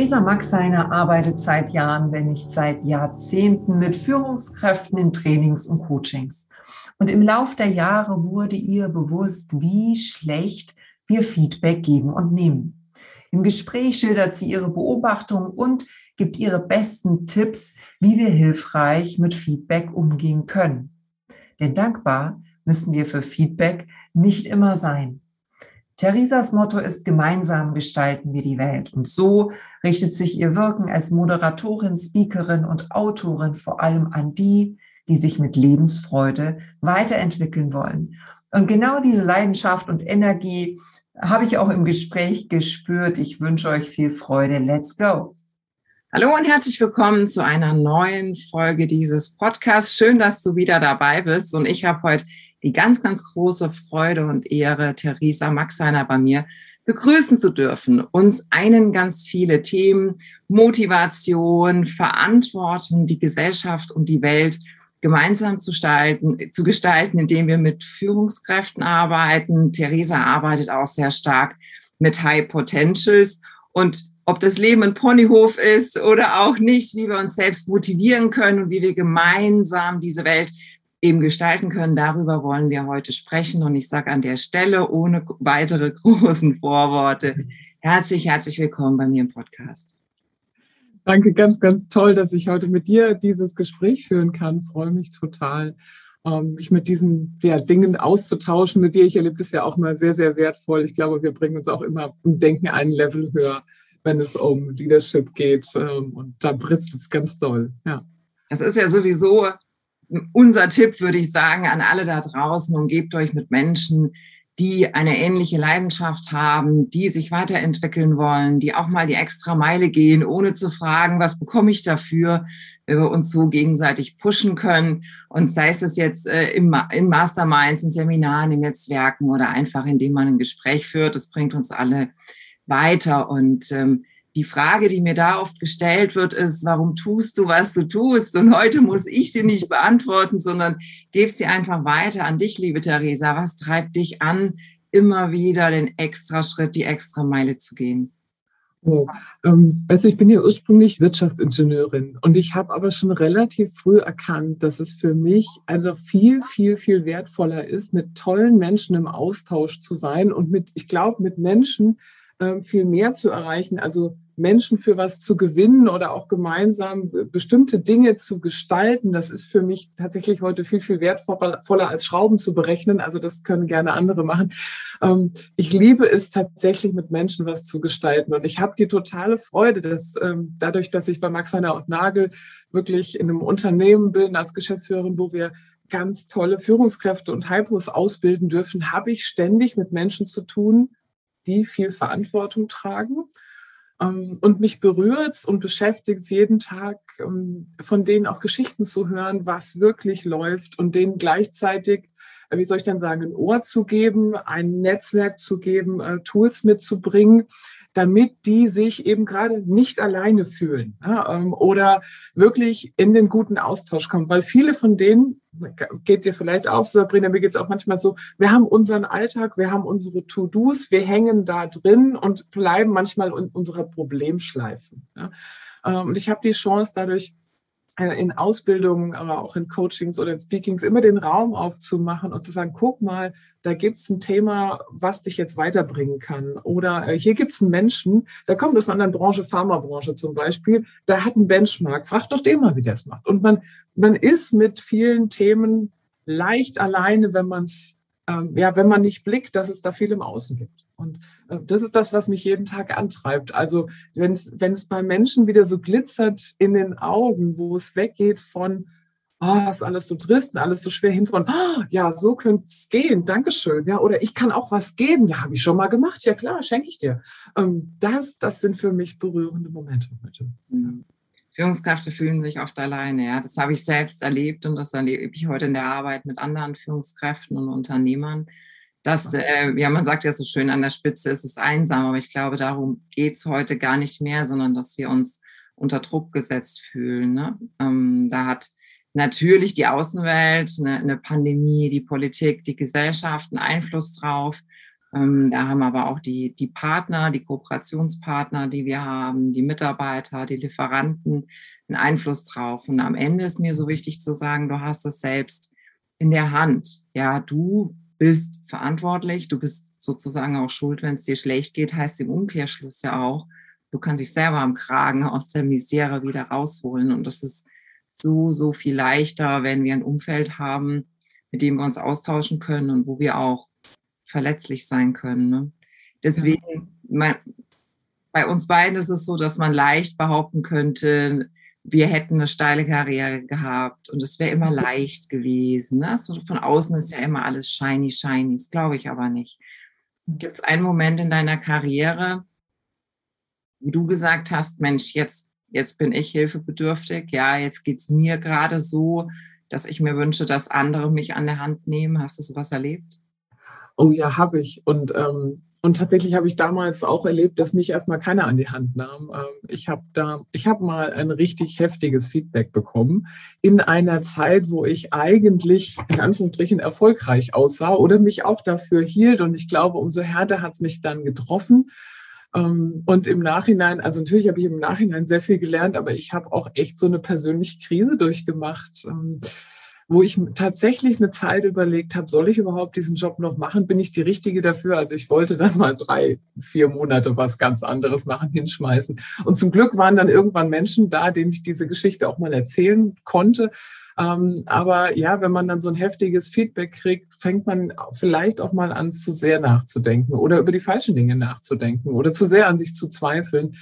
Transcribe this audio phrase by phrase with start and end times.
[0.00, 6.48] Theresa Maxeiner arbeitet seit Jahren, wenn nicht seit Jahrzehnten mit Führungskräften in Trainings und Coachings.
[6.98, 10.74] Und im Lauf der Jahre wurde ihr bewusst, wie schlecht
[11.06, 12.90] wir Feedback geben und nehmen.
[13.30, 19.34] Im Gespräch schildert sie ihre Beobachtungen und gibt ihre besten Tipps, wie wir hilfreich mit
[19.34, 20.96] Feedback umgehen können.
[21.60, 25.20] Denn dankbar müssen wir für Feedback nicht immer sein.
[26.00, 28.94] Theresas Motto ist, gemeinsam gestalten wir die Welt.
[28.94, 29.52] Und so
[29.84, 34.78] richtet sich ihr Wirken als Moderatorin, Speakerin und Autorin vor allem an die,
[35.08, 38.14] die sich mit Lebensfreude weiterentwickeln wollen.
[38.50, 40.80] Und genau diese Leidenschaft und Energie
[41.20, 43.18] habe ich auch im Gespräch gespürt.
[43.18, 44.56] Ich wünsche euch viel Freude.
[44.56, 45.36] Let's go.
[46.14, 49.94] Hallo und herzlich willkommen zu einer neuen Folge dieses Podcasts.
[49.98, 51.54] Schön, dass du wieder dabei bist.
[51.54, 52.24] Und ich habe heute
[52.62, 56.46] die ganz, ganz große Freude und Ehre, Theresa Maxeiner bei mir
[56.84, 58.00] begrüßen zu dürfen.
[58.00, 64.58] Uns einen ganz viele Themen, Motivation, Verantwortung, die Gesellschaft und die Welt
[65.00, 69.72] gemeinsam zu gestalten, zu gestalten, indem wir mit Führungskräften arbeiten.
[69.72, 71.56] Theresa arbeitet auch sehr stark
[71.98, 73.40] mit High Potentials
[73.72, 78.30] und ob das Leben ein Ponyhof ist oder auch nicht, wie wir uns selbst motivieren
[78.30, 80.52] können und wie wir gemeinsam diese Welt
[81.02, 81.96] eben gestalten können.
[81.96, 83.62] Darüber wollen wir heute sprechen.
[83.62, 87.46] Und ich sage an der Stelle ohne weitere großen Vorworte
[87.80, 89.98] herzlich, herzlich willkommen bei mir im Podcast.
[91.04, 94.62] Danke, ganz, ganz toll, dass ich heute mit dir dieses Gespräch führen kann.
[94.62, 95.74] freue mich total,
[96.26, 98.82] ähm, mich mit diesen ja, Dingen auszutauschen.
[98.82, 100.84] Mit dir, ich erlebe das ja auch mal sehr, sehr wertvoll.
[100.84, 103.62] Ich glaube, wir bringen uns auch immer im Denken ein Level höher,
[104.04, 105.66] wenn es um Leadership geht.
[105.74, 107.72] Ähm, und da britzt es ganz toll.
[107.86, 108.04] Ja.
[108.50, 109.46] Das ist ja sowieso
[110.32, 114.12] unser Tipp, würde ich sagen, an alle da draußen, umgebt euch mit Menschen,
[114.58, 119.88] die eine ähnliche Leidenschaft haben, die sich weiterentwickeln wollen, die auch mal die extra Meile
[119.88, 122.44] gehen, ohne zu fragen, was bekomme ich dafür,
[122.84, 125.04] wenn wir uns so gegenseitig pushen können.
[125.30, 126.68] Und sei es jetzt äh, in
[127.08, 131.70] Masterminds, in Seminaren, in Netzwerken oder einfach, indem man ein Gespräch führt, das bringt uns
[131.70, 132.10] alle
[132.66, 133.30] weiter.
[133.30, 134.04] Und ähm,
[134.40, 138.34] die Frage, die mir da oft gestellt wird, ist, warum tust du, was du tust?
[138.38, 140.76] Und heute muss ich sie nicht beantworten, sondern
[141.12, 143.36] gebe sie einfach weiter an dich, liebe Theresa.
[143.36, 144.54] Was treibt dich an,
[144.92, 148.14] immer wieder den extra Schritt, die extra Meile zu gehen?
[148.82, 149.08] Oh,
[149.44, 154.62] ähm, also ich bin ja ursprünglich Wirtschaftsingenieurin und ich habe aber schon relativ früh erkannt,
[154.62, 159.80] dass es für mich also viel, viel, viel wertvoller ist, mit tollen Menschen im Austausch
[159.80, 161.98] zu sein und mit, ich glaube, mit Menschen,
[162.40, 167.78] ähm, viel mehr zu erreichen, also Menschen für was zu gewinnen oder auch gemeinsam bestimmte
[167.78, 172.54] Dinge zu gestalten, das ist für mich tatsächlich heute viel, viel wertvoller als Schrauben zu
[172.54, 173.00] berechnen.
[173.00, 174.52] Also das können gerne andere machen.
[175.02, 179.38] Ähm, ich liebe es tatsächlich mit Menschen was zu gestalten und ich habe die totale
[179.38, 182.30] Freude, dass ähm, dadurch, dass ich bei Max Heiner und Nagel
[182.72, 185.52] wirklich in einem Unternehmen bin als Geschäftsführerin, wo wir
[185.90, 190.90] ganz tolle Führungskräfte und Hypos ausbilden dürfen, habe ich ständig mit Menschen zu tun,
[191.46, 193.24] die viel Verantwortung tragen.
[194.00, 199.46] Ähm, und mich berührt und beschäftigt jeden Tag, ähm, von denen auch Geschichten zu hören,
[199.46, 202.08] was wirklich läuft und denen gleichzeitig,
[202.48, 206.20] äh, wie soll ich denn sagen, ein Ohr zu geben, ein Netzwerk zu geben, äh,
[206.24, 207.48] Tools mitzubringen,
[207.92, 212.02] damit die sich eben gerade nicht alleine fühlen ähm, oder
[212.34, 214.28] wirklich in den guten Austausch kommen.
[214.28, 215.39] Weil viele von denen,
[216.04, 219.56] geht dir vielleicht auch, Sabrina, mir geht es auch manchmal so, wir haben unseren Alltag,
[219.56, 224.96] wir haben unsere To-Dos, wir hängen da drin und bleiben manchmal in unserer Problemschleife.
[225.16, 225.30] Ja.
[225.84, 227.34] Ähm, und ich habe die Chance dadurch,
[228.08, 232.50] in Ausbildungen, aber auch in Coachings oder in Speakings immer den Raum aufzumachen und zu
[232.50, 233.32] sagen, guck mal,
[233.62, 236.56] da gibt es ein Thema, was dich jetzt weiterbringen kann.
[236.62, 240.34] Oder äh, hier gibt es einen Menschen, der kommt aus einer anderen Branche, Pharmabranche zum
[240.34, 243.26] Beispiel, der hat einen Benchmark, frag doch den mal, wie der es macht.
[243.26, 243.62] Und man,
[243.94, 245.92] man ist mit vielen Themen
[246.24, 247.96] leicht alleine, wenn man es
[248.30, 250.84] ähm, ja, wenn man nicht blickt, dass es da viel im Außen gibt.
[250.96, 251.18] Und
[251.48, 253.54] äh, das ist das, was mich jeden Tag antreibt.
[253.54, 258.86] Also wenn es, bei Menschen wieder so glitzert in den Augen, wo es weggeht von,
[259.40, 262.66] oh, ist alles so trist und alles so schwer hin von, oh, ja, so könnte
[262.66, 263.86] es gehen, Dankeschön.
[263.86, 265.26] Ja, oder ich kann auch was geben.
[265.26, 266.24] Ja, habe ich schon mal gemacht.
[266.24, 267.22] Ja, klar, schenke ich dir.
[267.56, 270.50] Ähm, das, das sind für mich berührende Momente heute.
[270.68, 271.04] Mhm.
[271.52, 273.26] Führungskräfte fühlen sich oft alleine.
[273.26, 276.38] Ja, das habe ich selbst erlebt und das erlebe ich heute in der Arbeit mit
[276.38, 278.46] anderen Führungskräften und Unternehmern.
[279.02, 282.18] Dass, äh, ja, man sagt ja so schön, an der Spitze ist es einsam, aber
[282.18, 285.40] ich glaube, darum geht es heute gar nicht mehr, sondern dass wir uns
[285.74, 287.32] unter Druck gesetzt fühlen.
[287.32, 287.58] Ne?
[287.80, 288.68] Ähm, da hat
[289.14, 294.60] natürlich die Außenwelt, eine, eine, Pandemie, die Politik, die Gesellschaft einen Einfluss drauf.
[295.14, 300.46] Ähm, da haben aber auch die, die Partner, die Kooperationspartner, die wir haben, die Mitarbeiter,
[300.46, 301.48] die Lieferanten
[301.88, 302.88] einen Einfluss drauf.
[302.88, 305.74] Und am Ende ist mir so wichtig zu sagen, du hast es selbst
[306.18, 307.04] in der Hand.
[307.14, 312.20] Ja, du bist verantwortlich, du bist sozusagen auch schuld, wenn es dir schlecht geht, heißt
[312.20, 313.46] im Umkehrschluss ja auch,
[313.90, 317.12] du kannst dich selber am Kragen aus der Misere wieder rausholen.
[317.12, 317.66] Und das ist
[318.06, 321.08] so, so viel leichter, wenn wir ein Umfeld haben,
[321.50, 323.69] mit dem wir uns austauschen können und wo wir auch
[324.30, 325.50] verletzlich sein können.
[325.50, 325.72] Ne?
[326.22, 327.36] Deswegen, man,
[328.32, 331.50] bei uns beiden ist es so, dass man leicht behaupten könnte,
[331.82, 336.00] wir hätten eine steile Karriere gehabt und es wäre immer leicht gewesen.
[336.00, 336.16] Ne?
[336.18, 338.56] So von außen ist ja immer alles shiny, shiny.
[338.56, 339.58] Das glaube ich aber nicht.
[340.26, 342.44] Gibt es einen Moment in deiner Karriere,
[343.80, 348.36] wo du gesagt hast, Mensch, jetzt, jetzt bin ich hilfebedürftig, ja, jetzt geht es mir
[348.38, 349.28] gerade so,
[349.70, 352.22] dass ich mir wünsche, dass andere mich an der Hand nehmen.
[352.22, 353.19] Hast du sowas erlebt?
[354.00, 354.80] Oh ja, habe ich.
[354.86, 358.70] Und, ähm, und tatsächlich habe ich damals auch erlebt, dass mich erstmal keiner an die
[358.70, 359.30] Hand nahm.
[359.30, 363.26] Ähm, ich habe da, ich habe mal ein richtig heftiges Feedback bekommen
[363.60, 369.42] in einer Zeit, wo ich eigentlich in Anführungsstrichen erfolgreich aussah oder mich auch dafür hielt.
[369.42, 371.90] Und ich glaube, umso härter hat es mich dann getroffen.
[372.54, 376.32] Ähm, und im Nachhinein, also natürlich habe ich im Nachhinein sehr viel gelernt, aber ich
[376.32, 379.42] habe auch echt so eine persönliche Krise durchgemacht ähm,
[380.10, 383.86] wo ich tatsächlich eine Zeit überlegt habe, soll ich überhaupt diesen Job noch machen?
[383.86, 384.98] Bin ich die Richtige dafür?
[384.98, 389.20] Also ich wollte dann mal drei, vier Monate was ganz anderes machen, hinschmeißen.
[389.44, 393.14] Und zum Glück waren dann irgendwann Menschen da, denen ich diese Geschichte auch mal erzählen
[393.22, 393.70] konnte.
[394.18, 398.72] Ähm, aber ja, wenn man dann so ein heftiges Feedback kriegt, fängt man vielleicht auch
[398.72, 402.80] mal an, zu sehr nachzudenken oder über die falschen Dinge nachzudenken oder zu sehr an
[402.80, 403.76] sich zu zweifeln.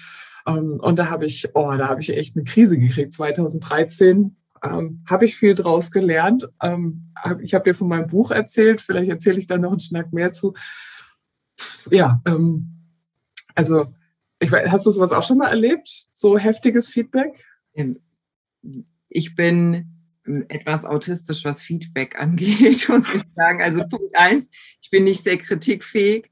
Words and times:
Ähm, 0.46 0.78
und 0.78 0.98
da 0.98 1.08
habe 1.08 1.24
ich, 1.24 1.48
oh, 1.54 1.72
da 1.72 1.88
habe 1.88 2.02
ich 2.02 2.14
echt 2.14 2.36
eine 2.36 2.44
Krise 2.44 2.76
gekriegt. 2.76 3.14
2013 3.14 4.36
ähm, 4.62 5.04
habe 5.08 5.24
ich 5.24 5.36
viel 5.36 5.54
draus 5.54 5.90
gelernt. 5.90 6.48
Ähm, 6.62 7.12
hab, 7.16 7.40
ich 7.40 7.54
habe 7.54 7.64
dir 7.64 7.74
von 7.74 7.88
meinem 7.88 8.06
Buch 8.06 8.30
erzählt, 8.30 8.80
vielleicht 8.80 9.10
erzähle 9.10 9.40
ich 9.40 9.46
da 9.46 9.58
noch 9.58 9.70
einen 9.70 9.80
Schnack 9.80 10.12
mehr 10.12 10.32
zu. 10.32 10.54
Ja, 11.90 12.20
ähm, 12.26 12.78
also 13.54 13.92
ich 14.40 14.52
hast 14.52 14.86
du 14.86 14.90
sowas 14.90 15.12
auch 15.12 15.22
schon 15.22 15.38
mal 15.38 15.48
erlebt? 15.48 16.06
So 16.12 16.38
heftiges 16.38 16.88
Feedback? 16.88 17.44
Ähm, 17.74 18.00
ich 19.08 19.34
bin 19.34 19.98
etwas 20.48 20.84
autistisch, 20.84 21.44
was 21.44 21.62
Feedback 21.62 22.18
angeht, 22.20 22.88
muss 22.88 23.12
ich 23.14 23.22
sagen. 23.34 23.62
Also 23.62 23.86
Punkt 23.86 24.14
eins, 24.16 24.48
ich 24.80 24.90
bin 24.90 25.04
nicht 25.04 25.24
sehr 25.24 25.38
kritikfähig. 25.38 26.30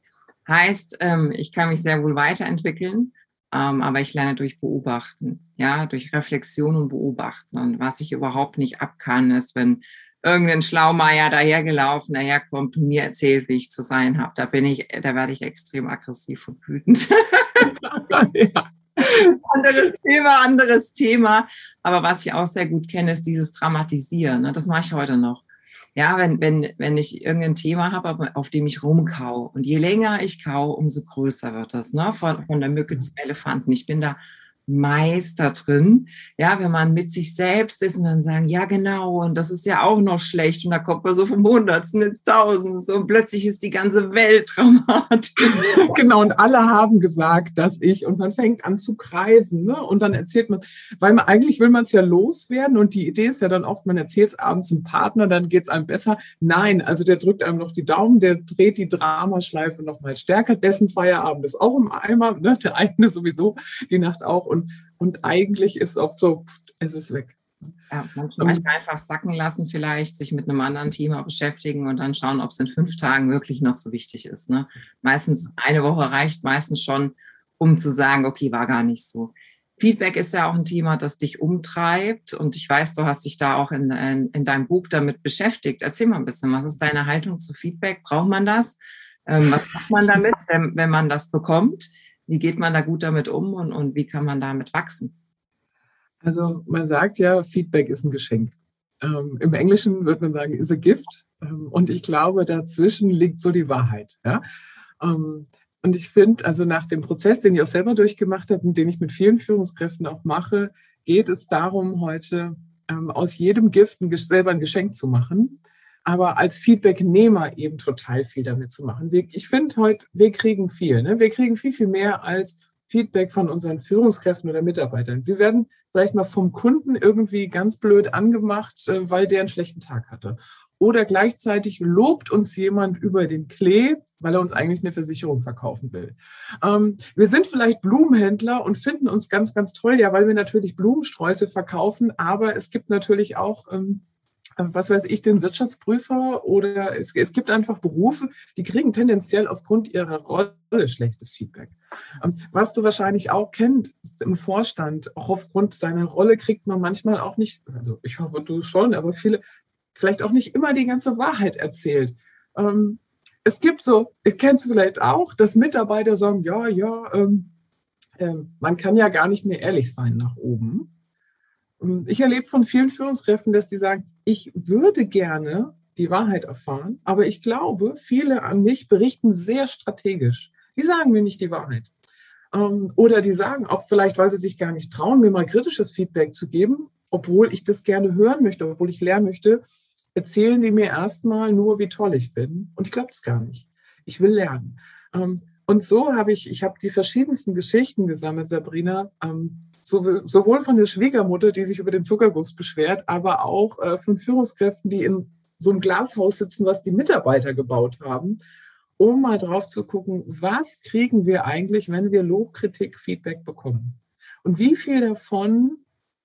Heißt, 0.49 0.99
ähm, 1.01 1.33
ich 1.33 1.51
kann 1.53 1.71
mich 1.71 1.83
sehr 1.83 2.03
wohl 2.03 2.15
weiterentwickeln. 2.15 3.13
Ähm, 3.53 3.83
aber 3.83 4.01
ich 4.01 4.15
lerne 4.15 4.35
durch 4.35 4.61
Beobachten, 4.61 5.53
ja, 5.57 5.87
durch 5.87 6.13
Reflexion 6.13 6.77
und 6.77 6.89
Beobachten. 6.89 7.59
Und 7.59 7.79
was 7.79 8.01
ich 8.01 8.13
überhaupt 8.13 8.59
nicht 8.59 8.81
ab 8.81 8.99
kann, 8.99 9.31
ist, 9.31 9.55
wenn 9.55 9.83
irgendein 10.25 10.63
Schlaumeier 10.63 11.31
dahergelaufen, 11.31 12.15
daherkommt 12.15 12.77
und 12.77 12.89
mir 12.89 13.05
erzählt, 13.05 13.49
wie 13.49 13.57
ich 13.57 13.71
zu 13.71 13.83
sein 13.83 14.19
habe. 14.19 14.33
Da 14.35 14.47
bin 14.47 14.65
ich, 14.65 14.89
da 14.89 15.15
werde 15.15 15.33
ich 15.33 15.43
extrem 15.43 15.87
aggressiv 15.89 16.49
und 16.49 16.67
wütend. 16.67 17.09
ja. 18.35 18.71
anderes 19.55 19.95
Thema, 20.03 20.45
anderes 20.45 20.93
Thema. 20.93 21.47
Aber 21.83 22.03
was 22.03 22.25
ich 22.25 22.33
auch 22.33 22.47
sehr 22.47 22.67
gut 22.67 22.89
kenne, 22.89 23.13
ist 23.13 23.23
dieses 23.23 23.53
Dramatisieren. 23.53 24.43
Ne? 24.43 24.53
Das 24.53 24.67
mache 24.67 24.81
ich 24.81 24.93
heute 24.93 25.17
noch 25.17 25.46
ja, 25.97 26.19
wenn, 26.19 26.41
wenn, 26.43 26.69
wenn 26.77 26.99
ich 26.99 27.25
irgendein 27.25 27.55
Thema 27.55 27.91
habe, 27.91 28.37
auf 28.37 28.51
dem 28.51 28.67
ich 28.67 28.83
rumkau 28.83 29.51
und 29.55 29.65
je 29.65 29.79
länger 29.79 30.23
ich 30.23 30.45
kau, 30.45 30.73
umso 30.73 31.03
größer 31.03 31.55
wird 31.55 31.73
das, 31.73 31.95
ne? 31.95 32.13
Von, 32.13 32.45
von 32.45 32.61
der 32.61 32.69
Mücke 32.69 32.99
zum 32.99 33.15
Elefanten. 33.17 33.73
Ich 33.73 33.87
bin 33.87 34.03
da 34.03 34.19
Meister 34.67 35.51
drin. 35.51 36.09
Ja, 36.37 36.59
wenn 36.59 36.71
man 36.71 36.93
mit 36.93 37.13
sich 37.13 37.35
selbst 37.35 37.83
ist 37.83 37.97
und 37.97 38.05
dann 38.05 38.23
sagen, 38.23 38.49
ja, 38.49 38.65
genau, 38.65 39.23
und 39.25 39.37
das 39.37 39.51
ist 39.51 39.65
ja 39.65 39.83
auch 39.83 40.01
noch 40.01 40.21
schlecht. 40.21 40.65
Und 40.65 40.73
da 40.73 40.79
kommt 40.79 41.05
man 41.05 41.15
so 41.15 41.25
vom 41.27 41.47
Hundertsten 41.47 42.03
ins 42.03 42.23
Tausendste 42.25 42.95
und 42.95 43.07
plötzlich 43.07 43.47
ist 43.47 43.63
die 43.63 43.71
ganze 43.71 44.13
Welt 44.13 44.51
dramatisch. 44.57 45.35
genau, 45.95 46.21
und 46.21 46.39
alle 46.39 46.59
haben 46.59 47.01
gesagt, 47.01 47.59
dass 47.59 47.79
ich, 47.81 48.07
und 48.07 48.19
man 48.19 48.33
fängt 48.33 48.65
an 48.65 48.79
zu 48.79 48.95
kreisen, 48.95 49.65
ne? 49.65 49.81
Und 49.81 50.01
dann 50.01 50.15
erzählt 50.15 50.51
man, 50.51 50.61
weil 50.99 51.13
man 51.13 51.27
eigentlich 51.27 51.61
will 51.61 51.71
man 51.71 51.85
es 51.85 51.93
ja 51.93 52.01
loswerden 52.01 52.77
und 52.77 52.95
die 52.95 53.07
Idee 53.07 53.27
ist 53.27 53.43
ja 53.43 53.49
dann 53.49 53.65
oft, 53.65 53.87
man 53.87 53.97
erzählt 53.97 54.31
es 54.31 54.39
abends 54.39 54.73
einem 54.73 54.83
Partner, 54.83 55.27
dann 55.27 55.49
geht 55.49 55.65
es 55.65 55.69
einem 55.69 55.87
besser. 55.87 56.19
Nein, 56.41 56.83
also 56.83 57.05
der 57.05 57.17
drückt 57.17 57.43
einem 57.43 57.59
noch 57.59 57.73
die 57.73 57.85
Daumen, 57.85 58.19
der 58.19 58.37
dreht 58.37 58.79
die 58.79 58.89
Dramaschleife 58.89 59.83
noch 59.83 60.01
mal 60.01 60.17
stärker. 60.17 60.57
Dessen 60.57 60.89
Feierabend 60.89 61.45
ist 61.45 61.61
auch 61.61 61.77
im 61.77 61.93
Eimer, 61.93 62.39
ne? 62.39 62.59
der 62.63 62.77
eigene 62.77 63.09
sowieso, 63.09 63.55
die 63.91 63.99
Nacht 63.99 64.25
auch 64.25 64.47
und, 64.57 64.71
und 64.99 65.25
eigentlich 65.25 65.77
ist 65.77 65.97
auch 65.97 66.17
so, 66.19 66.45
es 66.79 66.95
ist 66.95 67.13
weg. 67.13 67.37
Ja, 67.91 68.09
manchmal 68.15 68.61
einfach 68.67 68.99
sacken 68.99 69.33
lassen, 69.33 69.69
vielleicht 69.69 70.19
sich 70.19 70.33
mit 70.33 70.49
einem 70.49 70.61
anderen 70.61 70.91
Thema 70.91 71.23
beschäftigen 71.23 71.87
und 71.87 71.99
dann 71.99 72.15
schauen, 72.15 72.41
ob 72.41 72.51
es 72.51 72.61
in 72.61 72.67
fünf 72.67 72.97
Tagen 72.97 73.31
wirklich 73.31 73.63
noch 73.63 73.75
so 73.75 73.93
wichtig 73.93 74.27
ist. 74.27 74.51
Ne? 74.51 74.69
Meistens 75.03 75.55
eine 75.57 75.83
Woche 75.83 76.11
reicht 76.11 76.45
meistens 76.45 76.83
schon, 76.83 77.15
um 77.59 77.79
zu 77.79 77.91
sagen, 77.91 78.27
okay, 78.27 78.53
war 78.53 78.67
gar 78.67 78.83
nicht 78.83 79.09
so. 79.09 79.33
Feedback 79.79 80.17
ist 80.17 80.33
ja 80.33 80.49
auch 80.51 80.55
ein 80.55 80.65
Thema, 80.65 80.97
das 80.97 81.19
dich 81.19 81.41
umtreibt 81.41 82.33
und 82.33 82.57
ich 82.57 82.69
weiß, 82.69 82.95
du 82.95 83.05
hast 83.05 83.25
dich 83.25 83.37
da 83.37 83.57
auch 83.57 83.73
in, 83.73 83.91
in, 83.91 84.27
in 84.29 84.45
deinem 84.45 84.67
Buch 84.67 84.87
damit 84.89 85.23
beschäftigt. 85.23 85.83
Erzähl 85.83 86.07
mal 86.07 86.17
ein 86.17 86.25
bisschen, 86.25 86.53
was 86.53 86.75
ist 86.75 86.79
deine 86.79 87.07
Haltung 87.07 87.39
zu 87.39 87.53
Feedback? 87.53 88.03
Braucht 88.03 88.29
man 88.29 88.47
das? 88.47 88.79
Ähm, 89.27 89.51
was 89.51 89.63
macht 89.75 89.91
man 89.91 90.07
damit, 90.07 90.35
wenn, 90.49 90.75
wenn 90.77 90.91
man 90.91 91.09
das 91.09 91.31
bekommt? 91.31 91.91
Wie 92.27 92.39
geht 92.39 92.59
man 92.59 92.75
da 92.75 92.81
gut 92.81 93.03
damit 93.03 93.29
um 93.29 93.55
und, 93.55 93.73
und 93.73 93.95
wie 93.95 94.07
kann 94.07 94.25
man 94.25 94.41
damit 94.41 94.73
wachsen? 94.75 95.17
Also 96.21 96.63
man 96.67 96.87
sagt 96.87 97.19
ja, 97.19 97.43
Feedback 97.43 97.89
ist 97.89 98.05
ein 98.05 98.11
Geschenk. 98.11 98.53
Ähm, 99.01 99.39
Im 99.41 99.55
Englischen 99.55 100.07
würde 100.07 100.23
man 100.23 100.33
sagen, 100.33 100.55
is 100.55 100.71
a 100.71 100.77
gift. 100.77 101.25
Ähm, 101.43 101.69
und 101.71 101.91
ich 101.91 102.03
glaube, 102.03 102.45
dazwischen 102.45 103.11
liegt 103.11 103.41
so 103.41 103.51
die 103.51 103.69
Wahrheit. 103.69 104.19
Ja? 104.25 104.43
Ähm, 105.01 105.47
und 105.83 105.95
ich 105.95 106.09
finde, 106.09 106.45
also 106.45 106.65
nach 106.65 106.87
dem 106.87 107.03
Prozess, 107.03 107.41
den 107.41 107.55
ich 107.55 107.63
auch 107.63 107.67
selber 107.67 107.95
durchgemacht 107.95 108.51
habe 108.51 108.67
und 108.67 108.77
den 108.77 108.89
ich 108.89 108.99
mit 108.99 109.13
vielen 109.13 109.39
Führungskräften 109.39 110.07
auch 110.07 110.25
mache, 110.25 110.73
geht 111.05 111.29
es 111.29 111.47
darum, 111.47 112.01
heute 112.01 112.57
ähm, 112.89 113.11
aus 113.11 113.39
jedem 113.39 113.71
Gift 113.71 114.01
ein, 114.01 114.15
selber 114.17 114.51
ein 114.51 114.61
Geschenk 114.61 114.95
zu 114.95 115.07
machen 115.07 115.61
aber 116.07 116.39
als 116.39 116.57
Feedbacknehmer 116.57 117.59
eben 117.59 117.79
total 117.79 118.25
viel 118.25 118.45
damit 118.45 118.71
zu 118.71 118.85
machen. 118.85 119.11
ich 119.13 119.49
finde 119.49 119.75
heute, 119.77 120.07
wir 120.13 120.31
kriegen 120.31 120.71
viel. 120.71 121.03
Ne? 121.03 121.19
Wir 121.19 121.31
kriegen 121.31 121.57
viel, 121.57 121.73
viel 121.73 121.89
mehr 121.89 122.23
als 122.23 122.61
Feedback 122.87 123.33
von 123.33 123.51
unseren 123.51 123.81
Führungskräften 123.81 124.49
oder 124.49 124.63
Mitarbeitern. 124.63 125.27
Wir 125.27 125.41
werden 125.41 125.69
vielleicht 125.91 126.15
mal 126.15 126.23
vom 126.23 126.53
Kunden 126.53 126.95
irgendwie 126.95 127.49
ganz 127.49 127.77
blöd 127.79 128.15
angemacht, 128.15 128.87
äh, 128.87 129.11
weil 129.11 129.27
der 129.27 129.41
einen 129.41 129.49
schlechten 129.49 129.81
Tag 129.81 130.09
hatte. 130.09 130.37
Oder 130.79 131.07
gleichzeitig 131.07 131.81
lobt 131.81 132.31
uns 132.31 132.55
jemand 132.55 132.99
über 132.99 133.27
den 133.27 133.49
Klee, 133.49 133.97
weil 134.21 134.35
er 134.35 134.41
uns 134.41 134.53
eigentlich 134.53 134.85
eine 134.85 134.93
Versicherung 134.93 135.41
verkaufen 135.41 135.93
will. 135.93 136.15
Ähm, 136.63 136.99
wir 137.17 137.27
sind 137.27 137.49
vielleicht 137.49 137.81
Blumenhändler 137.83 138.65
und 138.65 138.79
finden 138.79 139.09
uns 139.09 139.29
ganz, 139.29 139.55
ganz 139.55 139.73
toll, 139.73 139.99
ja, 139.99 140.13
weil 140.13 140.29
wir 140.29 140.35
natürlich 140.35 140.77
Blumensträuße 140.77 141.49
verkaufen, 141.49 142.13
aber 142.17 142.55
es 142.55 142.71
gibt 142.71 142.91
natürlich 142.91 143.37
auch 143.37 143.65
ähm, 143.73 144.03
was 144.57 144.89
weiß 144.89 145.05
ich, 145.05 145.23
den 145.23 145.43
Wirtschaftsprüfer 145.43 146.45
oder 146.45 146.99
es, 146.99 147.15
es, 147.15 147.33
gibt 147.33 147.51
einfach 147.51 147.79
Berufe, 147.79 148.31
die 148.57 148.63
kriegen 148.63 148.93
tendenziell 148.93 149.47
aufgrund 149.47 149.93
ihrer 149.93 150.23
Rolle 150.23 150.55
schlechtes 150.87 151.33
Feedback. 151.33 151.71
Ähm, 152.23 152.37
was 152.53 152.73
du 152.73 152.83
wahrscheinlich 152.83 153.31
auch 153.31 153.51
kennt, 153.51 153.93
im 154.21 154.37
Vorstand, 154.37 155.17
auch 155.17 155.29
aufgrund 155.29 155.75
seiner 155.75 156.05
Rolle 156.05 156.37
kriegt 156.37 156.67
man 156.67 156.81
manchmal 156.81 157.21
auch 157.21 157.37
nicht, 157.37 157.63
also 157.73 157.99
ich 158.03 158.19
hoffe 158.19 158.41
du 158.41 158.63
schon, 158.63 158.95
aber 158.95 159.13
viele 159.13 159.43
vielleicht 159.95 160.23
auch 160.23 160.33
nicht 160.33 160.55
immer 160.55 160.73
die 160.73 160.87
ganze 160.87 161.19
Wahrheit 161.19 161.57
erzählt. 161.57 162.17
Ähm, 162.57 162.99
es 163.45 163.61
gibt 163.61 163.83
so, 163.83 164.15
ich 164.25 164.39
kenne 164.39 164.55
es 164.55 164.65
vielleicht 164.65 165.01
auch, 165.01 165.35
dass 165.35 165.55
Mitarbeiter 165.55 166.17
sagen, 166.17 166.43
ja, 166.43 166.67
ja, 166.67 167.13
ähm, 167.15 167.53
man 168.61 168.77
kann 168.77 168.97
ja 168.97 169.09
gar 169.09 169.29
nicht 169.29 169.45
mehr 169.45 169.61
ehrlich 169.61 169.93
sein 169.95 170.17
nach 170.17 170.37
oben. 170.37 170.96
Ähm, 171.83 172.05
ich 172.09 172.21
erlebe 172.21 172.47
von 172.47 172.65
vielen 172.65 172.91
Führungskräften, 172.91 173.53
dass 173.53 173.67
die 173.67 173.79
sagen, 173.79 174.05
ich 174.25 174.53
würde 174.55 175.07
gerne 175.07 175.75
die 175.99 176.11
Wahrheit 176.11 176.45
erfahren, 176.45 177.01
aber 177.05 177.27
ich 177.27 177.41
glaube, 177.41 177.95
viele 177.97 178.43
an 178.43 178.63
mich 178.63 178.89
berichten 178.89 179.33
sehr 179.33 179.67
strategisch. 179.67 180.53
Die 180.77 180.83
sagen 180.83 181.11
mir 181.11 181.23
nicht 181.23 181.41
die 181.41 181.51
Wahrheit. 181.51 181.91
Ähm, 182.53 182.93
oder 182.97 183.21
die 183.21 183.33
sagen 183.33 183.67
auch 183.67 183.87
vielleicht, 183.89 184.19
weil 184.19 184.31
sie 184.31 184.37
sich 184.37 184.59
gar 184.59 184.73
nicht 184.73 184.93
trauen, 184.93 185.21
mir 185.21 185.31
mal 185.31 185.47
kritisches 185.47 185.93
Feedback 185.93 186.35
zu 186.35 186.49
geben, 186.49 186.91
obwohl 187.11 187.53
ich 187.53 187.65
das 187.65 187.83
gerne 187.83 188.15
hören 188.15 188.43
möchte, 188.43 188.69
obwohl 188.69 188.91
ich 188.91 189.01
lernen 189.01 189.27
möchte, 189.27 189.63
erzählen 190.15 190.61
die 190.61 190.71
mir 190.71 190.87
erstmal 190.87 191.53
nur, 191.53 191.79
wie 191.79 191.89
toll 191.89 192.15
ich 192.15 192.33
bin. 192.33 192.73
Und 192.75 192.87
ich 192.87 192.93
glaube 192.93 193.09
es 193.11 193.23
gar 193.23 193.41
nicht. 193.41 193.69
Ich 194.05 194.21
will 194.21 194.33
lernen. 194.33 194.79
Ähm, 195.15 195.43
und 195.67 195.83
so 195.83 196.13
habe 196.13 196.33
ich, 196.33 196.49
ich 196.49 196.63
habe 196.63 196.75
die 196.81 196.91
verschiedensten 196.91 197.55
Geschichten 197.55 198.07
gesammelt, 198.07 198.49
Sabrina, 198.49 199.11
sowohl 199.87 200.61
von 200.61 200.77
der 200.77 200.87
Schwiegermutter, 200.87 201.53
die 201.53 201.65
sich 201.65 201.79
über 201.79 201.93
den 201.93 202.03
Zuckerguss 202.03 202.55
beschwert, 202.55 203.09
aber 203.09 203.45
auch 203.45 203.79
äh, 203.79 203.99
von 203.99 204.19
Führungskräften, 204.19 204.91
die 204.91 205.05
in 205.05 205.31
so 205.59 205.71
einem 205.71 205.81
Glashaus 205.81 206.39
sitzen, 206.39 206.67
was 206.67 206.83
die 206.83 206.91
Mitarbeiter 206.91 207.55
gebaut 207.55 207.99
haben, 208.03 208.41
um 208.97 209.23
mal 209.23 209.39
drauf 209.39 209.69
zu 209.69 209.85
gucken, 209.85 210.25
was 210.27 210.81
kriegen 210.81 211.25
wir 211.25 211.45
eigentlich, 211.45 211.89
wenn 211.89 212.11
wir 212.11 212.23
Lob, 212.23 212.55
Kritik, 212.55 212.99
Feedback 212.99 213.45
bekommen? 213.45 214.01
Und 214.43 214.59
wie 214.59 214.75
viel 214.75 215.01
davon 215.01 215.79